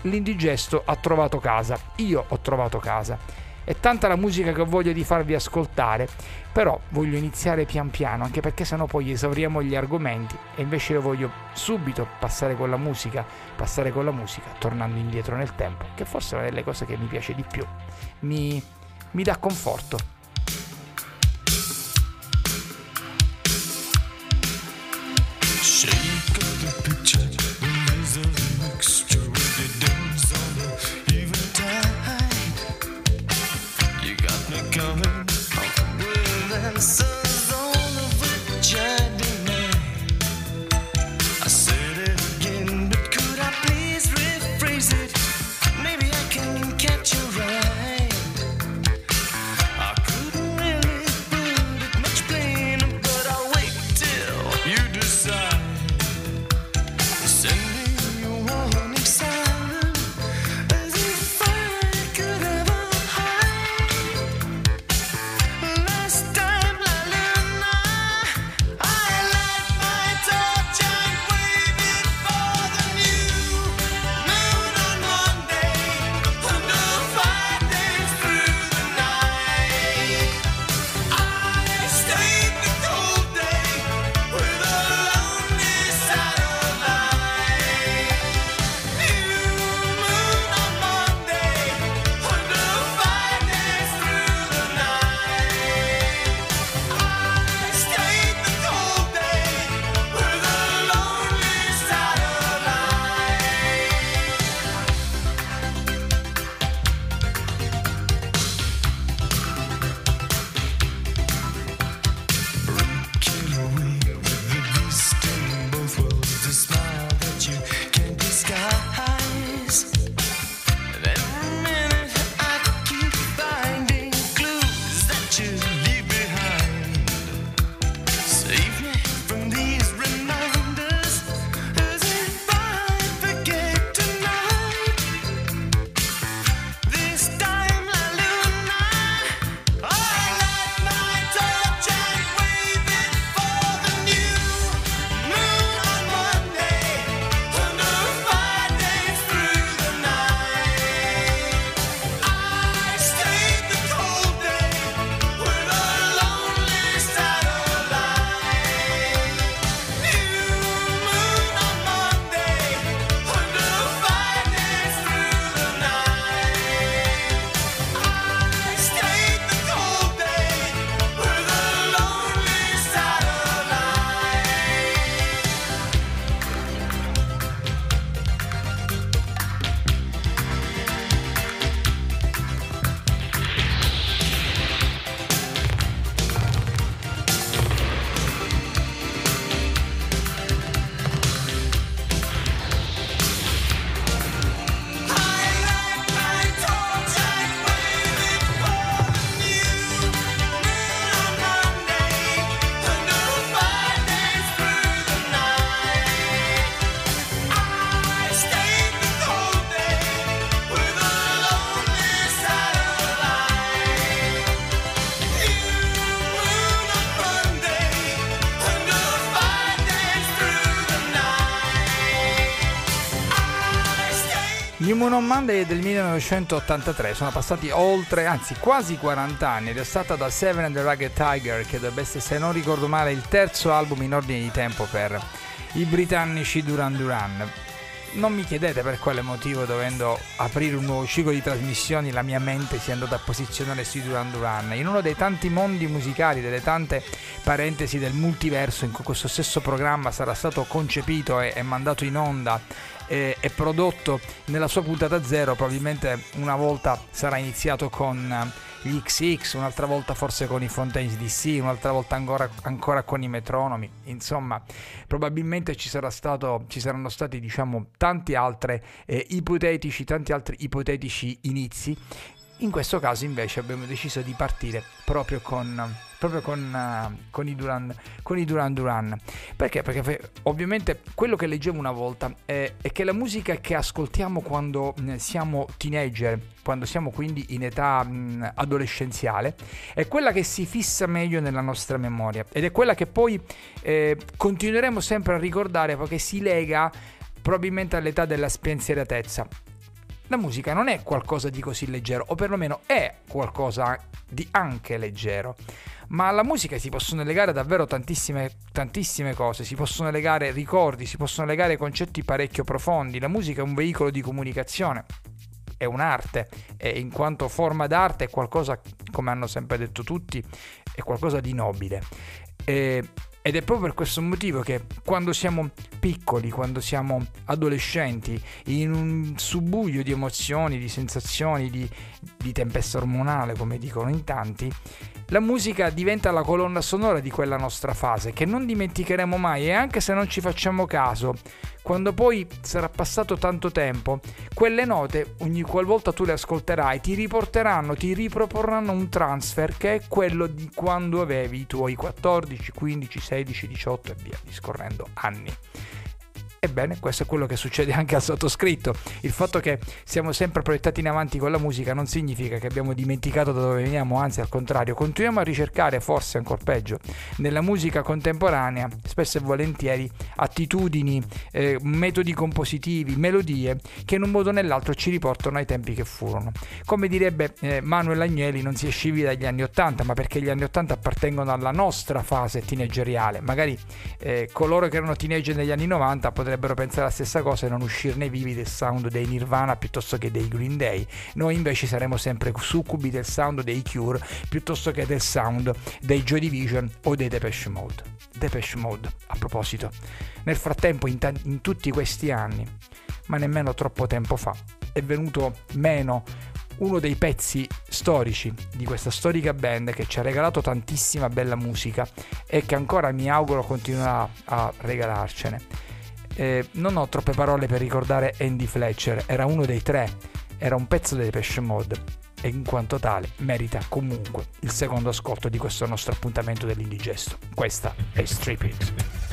l'indigesto 0.04 0.82
ha 0.86 0.96
trovato 0.96 1.40
casa. 1.40 1.78
Io 1.98 2.24
ho 2.28 2.40
trovato 2.40 2.80
casa 2.80 3.48
è 3.70 3.80
tanta 3.80 4.08
la 4.08 4.16
musica 4.16 4.52
che 4.52 4.62
ho 4.62 4.66
voglia 4.66 4.92
di 4.92 5.04
farvi 5.04 5.36
ascoltare, 5.36 6.08
però 6.52 6.80
voglio 6.90 7.16
iniziare 7.16 7.66
pian 7.66 7.92
piano, 7.92 8.24
anche 8.24 8.42
perché 8.42 8.66
sennò 8.66 8.88
poi 8.88 9.12
esauriamo 9.12 9.62
gli 9.62 9.76
argomenti 9.76 10.36
e 10.56 10.64
invece 10.64 10.94
io 10.94 11.02
voglio 11.02 11.30
subito 11.54 12.08
passare 12.18 12.56
con 12.56 12.72
la 12.72 12.78
musica, 12.78 13.24
passare 13.56 13.92
con 13.92 14.06
la 14.06 14.12
musica, 14.12 14.48
tornando 14.58 14.98
indietro 14.98 15.36
nel 15.36 15.54
tempo, 15.54 15.86
che 15.94 16.04
forse 16.04 16.34
è 16.34 16.40
una 16.40 16.50
delle 16.50 16.64
cose 16.64 16.88
che 16.88 16.98
mi 16.98 17.06
piace 17.06 17.36
di 17.36 17.46
più, 17.48 17.64
mi, 18.22 18.60
mi 19.12 19.22
dà 19.22 19.38
conforto. 19.38 20.19
Moon 224.94 225.14
on 225.14 225.26
Monday 225.26 225.62
è 225.62 225.66
del 225.66 225.80
1983, 225.80 227.14
sono 227.14 227.32
passati 227.32 227.70
oltre, 227.70 228.26
anzi 228.26 228.56
quasi 228.56 228.98
40 228.98 229.48
anni 229.48 229.70
ed 229.72 229.78
è 229.78 229.84
stata 229.84 230.16
da 230.16 230.30
Seven 230.30 230.64
and 230.64 230.74
the 230.74 230.82
Rugged 230.82 231.12
Tiger 231.14 231.66
che 231.66 231.80
dovrebbe 231.80 232.02
essere, 232.02 232.22
se 232.22 232.38
non 232.38 232.54
ricordo 232.54 232.88
male, 232.88 233.12
il 233.12 233.22
terzo 233.28 233.74
album 233.74 234.02
in 234.04 234.14
ordine 234.14 234.40
di 234.40 234.52
tempo 234.52 234.88
per 234.90 235.22
i 235.74 235.84
britannici 235.84 236.64
Duran 236.64 236.96
Duran. 236.96 237.52
non 238.14 238.34
mi 238.34 238.44
chiedete 238.46 238.82
per 238.82 239.00
quale 239.00 239.22
motivo, 239.22 239.66
dovendo 239.66 240.18
aprire 240.38 240.78
un 240.78 240.86
nuovo 240.86 241.06
ciclo 241.06 241.32
di 241.32 241.42
trasmissioni, 241.42 242.12
la 242.12 242.22
mia 242.24 242.40
mente 242.40 242.80
si 242.80 242.90
è 242.90 242.94
andata 242.94 243.16
a 243.16 243.22
posizionare 243.24 243.84
sui 243.84 244.02
Duran 244.02 244.32
Duran. 244.32 244.74
In 244.76 244.88
uno 244.88 245.02
dei 245.02 245.16
tanti 245.16 245.50
mondi 245.50 245.88
musicali, 245.88 246.42
delle 246.42 246.64
tante 246.64 247.04
parentesi 247.44 248.00
del 248.00 248.14
multiverso 248.14 248.86
in 248.86 248.92
cui 248.92 249.04
questo 249.04 249.28
stesso 249.28 249.60
programma 249.60 250.10
sarà 250.10 250.34
stato 250.34 250.64
concepito 250.64 251.42
e, 251.42 251.52
e 251.54 251.62
mandato 251.62 252.06
in 252.06 252.18
onda 252.18 252.98
e, 253.10 253.36
e, 253.40 253.50
prodotto 253.50 254.22
nella 254.46 254.68
sua 254.68 254.84
puntata 254.84 255.22
zero, 255.24 255.56
probabilmente 255.56 256.24
una 256.36 256.56
volta 256.56 256.98
sarà 257.10 257.38
iniziato 257.38 257.90
con 257.90 258.54
gli 258.84 258.98
XX, 259.02 259.56
un'altra 259.56 259.86
volta 259.86 260.14
forse 260.14 260.48
con 260.48 260.64
i 260.64 260.70
Fontaines 260.70 261.18
DC, 261.18 261.60
un'altra 261.62 261.92
volta 261.92 262.16
ancora, 262.16 262.50
ancora 262.62 263.04
con 263.04 263.22
i 263.22 263.28
metronomi. 263.28 263.90
Insomma, 264.06 264.62
probabilmente 265.08 265.76
ci, 265.76 265.90
stato, 266.10 266.64
ci 266.68 266.80
saranno 266.80 267.10
stati 267.10 267.40
diciamo 267.40 267.88
tanti 267.98 268.36
altri 268.36 268.80
eh, 269.06 269.26
tanti 270.06 270.32
altri 270.32 270.58
ipotetici 270.60 271.40
inizi. 271.42 271.98
In 272.60 272.72
questo 272.72 273.00
caso 273.00 273.26
invece 273.26 273.60
abbiamo 273.60 273.86
deciso 273.86 274.22
di 274.22 274.34
partire 274.38 274.84
proprio 275.04 275.40
con 275.40 276.08
proprio 276.20 276.42
con, 276.42 276.60
uh, 276.60 277.30
con, 277.32 277.48
i 277.48 277.56
Duran, 277.56 277.96
con, 278.22 278.38
i 278.38 278.46
Duran, 278.46 278.74
Duran. 278.74 279.18
Perché? 279.56 279.82
Perché 279.82 280.32
ovviamente 280.44 281.02
quello 281.16 281.38
che 281.38 281.48
leggevo 281.48 281.80
una 281.80 281.92
volta 281.92 282.32
è, 282.44 282.74
è 282.82 282.92
che 282.92 283.06
la 283.06 283.14
musica 283.14 283.56
che 283.56 283.74
ascoltiamo 283.74 284.42
quando 284.42 284.94
mm, 285.00 285.16
siamo 285.16 285.66
teenager, 285.78 286.38
quando 286.62 286.86
siamo 286.86 287.10
quindi 287.10 287.46
in 287.50 287.64
età 287.64 288.04
mh, 288.04 288.12
mm, 288.12 288.44
adolescenziale, 288.56 289.56
è 289.94 290.08
quella 290.08 290.34
che 290.34 290.44
si 290.44 290.66
fissa 290.66 291.08
meglio 291.08 291.40
nella 291.40 291.62
nostra 291.62 291.98
memoria. 291.98 292.46
Ed 292.52 292.66
è 292.66 292.72
quella 292.72 292.94
che 292.94 293.08
poi 293.08 293.40
eh, 293.82 294.18
continueremo 294.36 295.00
sempre 295.00 295.36
a 295.36 295.38
ricordare 295.38 295.96
perché 295.96 296.18
si 296.18 296.42
lega 296.42 296.92
probabilmente 297.42 297.96
all'età 297.96 298.26
della 298.26 298.50
spensieratezza 298.50 299.48
la 300.30 300.38
musica 300.38 300.74
non 300.74 300.88
è 300.88 301.02
qualcosa 301.02 301.50
di 301.50 301.60
così 301.60 301.90
leggero, 301.90 302.24
o 302.28 302.36
perlomeno 302.36 302.82
è 302.86 303.18
qualcosa 303.28 303.98
di 304.28 304.48
anche 304.52 304.98
leggero. 304.98 305.56
Ma 306.10 306.28
alla 306.28 306.44
musica 306.44 306.78
si 306.78 306.90
possono 306.90 307.24
legare 307.24 307.52
davvero 307.52 307.86
tantissime, 307.86 308.52
tantissime 308.72 309.34
cose, 309.34 309.64
si 309.64 309.76
possono 309.76 310.12
legare 310.12 310.52
ricordi, 310.52 311.06
si 311.06 311.18
possono 311.18 311.48
legare 311.48 311.78
concetti 311.78 312.24
parecchio 312.24 312.64
profondi, 312.64 313.20
la 313.20 313.28
musica 313.28 313.62
è 313.62 313.64
un 313.64 313.74
veicolo 313.74 314.10
di 314.12 314.22
comunicazione. 314.22 315.06
È 315.78 315.86
un'arte. 315.86 316.50
E 316.78 317.00
in 317.00 317.10
quanto 317.10 317.48
forma 317.48 317.88
d'arte 317.88 318.26
è 318.26 318.30
qualcosa, 318.30 318.80
come 319.12 319.32
hanno 319.32 319.48
sempre 319.48 319.78
detto 319.78 320.04
tutti, 320.04 320.44
è 320.94 321.02
qualcosa 321.02 321.40
di 321.40 321.54
nobile. 321.54 322.04
E, 322.66 323.04
ed 323.42 323.56
è 323.56 323.62
proprio 323.62 323.88
per 323.88 323.96
questo 323.96 324.22
motivo 324.22 324.62
che 324.62 324.82
quando 325.04 325.32
siamo 325.34 325.70
piccoli, 326.00 326.50
quando 326.50 326.82
siamo 326.82 327.26
adolescenti, 327.46 328.40
in 328.66 328.94
un 328.94 329.34
subbuglio 329.38 330.04
di 330.04 330.12
emozioni, 330.12 330.78
di 330.78 330.90
sensazioni, 330.90 331.70
di, 331.70 331.90
di 332.42 332.52
tempesta 332.52 332.98
ormonale, 332.98 333.56
come 333.56 333.78
dicono 333.78 334.10
in 334.10 334.24
tanti, 334.24 334.72
la 335.28 335.40
musica 335.40 335.90
diventa 335.90 336.32
la 336.32 336.42
colonna 336.42 336.82
sonora 336.82 337.20
di 337.20 337.30
quella 337.30 337.58
nostra 337.58 337.94
fase, 337.94 338.32
che 338.34 338.46
non 338.46 338.66
dimenticheremo 338.66 339.38
mai 339.38 339.68
e 339.68 339.74
anche 339.74 340.00
se 340.02 340.14
non 340.14 340.28
ci 340.28 340.42
facciamo 340.42 340.86
caso, 340.86 341.36
quando 341.82 342.14
poi 342.14 342.48
sarà 342.62 342.90
passato 342.90 343.38
tanto 343.38 343.72
tempo, 343.72 344.20
quelle 344.54 344.86
note, 344.86 345.36
ogni 345.40 345.62
qualvolta 345.62 346.14
tu 346.14 346.24
le 346.24 346.34
ascolterai, 346.34 347.02
ti 347.02 347.14
riporteranno, 347.14 347.96
ti 347.96 348.14
riproporranno 348.14 348.92
un 348.92 349.10
transfer 349.10 349.76
che 349.78 349.96
è 349.96 350.02
quello 350.08 350.48
di 350.48 350.70
quando 350.74 351.22
avevi 351.22 351.60
i 351.60 351.68
tuoi 351.68 351.96
14, 351.96 352.72
15, 352.72 353.20
16, 353.20 353.68
18 353.68 354.12
e 354.12 354.16
via 354.22 354.38
discorrendo 354.44 355.08
anni. 355.14 355.52
Ebbene, 356.62 357.00
questo 357.00 357.24
è 357.24 357.26
quello 357.26 357.46
che 357.46 357.56
succede 357.56 357.94
anche 357.94 358.16
al 358.16 358.22
sottoscritto. 358.22 358.94
Il 359.22 359.32
fatto 359.32 359.62
che 359.62 359.80
siamo 360.04 360.34
sempre 360.34 360.62
proiettati 360.62 361.00
in 361.00 361.08
avanti 361.08 361.38
con 361.38 361.52
la 361.52 361.58
musica 361.58 361.94
non 361.94 362.06
significa 362.06 362.58
che 362.58 362.68
abbiamo 362.68 362.94
dimenticato 362.94 363.54
da 363.54 363.62
dove 363.62 363.84
veniamo, 363.84 364.20
anzi 364.20 364.42
al 364.42 364.50
contrario, 364.50 364.94
continuiamo 364.94 365.40
a 365.40 365.44
ricercare, 365.44 366.02
forse 366.02 366.38
ancora 366.38 366.60
peggio, 366.62 367.00
nella 367.38 367.62
musica 367.62 368.02
contemporanea, 368.02 368.90
spesso 369.06 369.38
e 369.38 369.42
volentieri, 369.42 370.12
attitudini, 370.36 371.24
eh, 371.54 371.78
metodi 371.82 372.34
compositivi, 372.34 373.16
melodie 373.16 373.78
che 374.04 374.16
in 374.16 374.24
un 374.24 374.32
modo 374.32 374.50
o 374.50 374.52
nell'altro 374.52 374.94
ci 374.94 375.12
riportano 375.12 375.60
ai 375.60 375.66
tempi 375.66 375.94
che 375.94 376.04
furono. 376.04 376.52
Come 376.84 377.08
direbbe 377.08 377.54
eh, 377.62 377.80
Manuel 377.80 378.20
Agnelli, 378.20 378.62
non 378.62 378.76
si 378.76 378.86
è 378.86 378.92
scivi 378.92 379.22
dagli 379.22 379.46
anni 379.46 379.64
80, 379.64 380.04
ma 380.04 380.14
perché 380.14 380.42
gli 380.42 380.50
anni 380.50 380.64
80 380.64 380.96
appartengono 380.96 381.54
alla 381.54 381.72
nostra 381.72 382.22
fase 382.22 382.66
teenageriale. 382.66 383.40
Magari 383.40 383.80
eh, 384.20 384.50
coloro 384.52 384.90
che 384.90 384.98
erano 384.98 385.16
teenager 385.16 385.56
negli 385.56 385.72
anni 385.72 385.88
90 385.88 386.32
potrebbero 386.32 386.48
potrebbero 386.50 386.74
pensare 386.74 387.04
la 387.04 387.12
stessa 387.12 387.44
cosa 387.44 387.68
e 387.68 387.70
non 387.70 387.82
uscirne 387.82 388.28
vivi 388.28 388.56
del 388.56 388.66
sound 388.66 389.10
dei 389.10 389.28
Nirvana 389.28 389.76
piuttosto 389.76 390.18
che 390.18 390.32
dei 390.32 390.48
Green 390.48 390.78
Day. 390.78 391.06
Noi 391.36 391.54
invece 391.54 391.86
saremo 391.86 392.18
sempre 392.18 392.52
succubi 392.58 393.12
del 393.12 393.26
sound 393.26 393.62
dei 393.62 393.84
Cure 393.84 394.20
piuttosto 394.50 394.90
che 394.90 395.06
del 395.06 395.22
sound 395.22 395.72
dei 396.02 396.24
Joy 396.24 396.40
Division 396.40 396.90
o 397.04 397.16
dei 397.16 397.28
Depeche 397.28 397.70
Mode. 397.70 398.04
Depeche 398.36 398.78
Mode, 398.78 399.12
a 399.28 399.36
proposito. 399.38 399.92
Nel 400.44 400.56
frattempo, 400.56 401.08
in, 401.08 401.20
t- 401.20 401.42
in 401.44 401.62
tutti 401.62 401.92
questi 401.92 402.32
anni, 402.32 402.66
ma 403.28 403.38
nemmeno 403.38 403.76
troppo 403.76 404.08
tempo 404.08 404.36
fa, 404.36 404.56
è 404.92 405.04
venuto 405.04 405.60
meno 405.74 406.24
uno 406.78 407.00
dei 407.00 407.16
pezzi 407.16 407.68
storici 407.88 408.52
di 408.76 408.86
questa 408.86 409.12
storica 409.12 409.54
band 409.54 409.92
che 409.92 410.08
ci 410.08 410.18
ha 410.18 410.24
regalato 410.24 410.62
tantissima 410.62 411.30
bella 411.30 411.56
musica 411.56 412.08
e 412.48 412.66
che 412.66 412.74
ancora 412.74 413.12
mi 413.12 413.30
auguro 413.30 413.64
continuerà 413.64 414.28
a 414.46 414.74
regalarcene. 414.80 415.98
Eh, 416.40 416.70
non 416.76 416.96
ho 416.96 417.06
troppe 417.10 417.34
parole 417.34 417.68
per 417.68 417.82
ricordare 417.82 418.34
Andy 418.40 418.66
Fletcher, 418.66 419.24
era 419.26 419.46
uno 419.46 419.66
dei 419.66 419.82
tre, 419.82 420.10
era 420.58 420.78
un 420.78 420.88
pezzo 420.88 421.18
dei 421.18 421.32
Pesce 421.32 421.60
Mod 421.60 422.02
e 422.42 422.48
in 422.48 422.64
quanto 422.64 422.98
tale 422.98 423.32
merita 423.40 423.82
comunque 423.90 424.46
il 424.62 424.72
secondo 424.72 425.10
ascolto 425.10 425.50
di 425.50 425.58
questo 425.58 425.86
nostro 425.86 426.14
appuntamento 426.14 426.66
dell'indigesto. 426.66 427.38
Questa 427.54 427.94
è 428.14 428.24
Strip 428.24 428.64
It. 428.64 429.29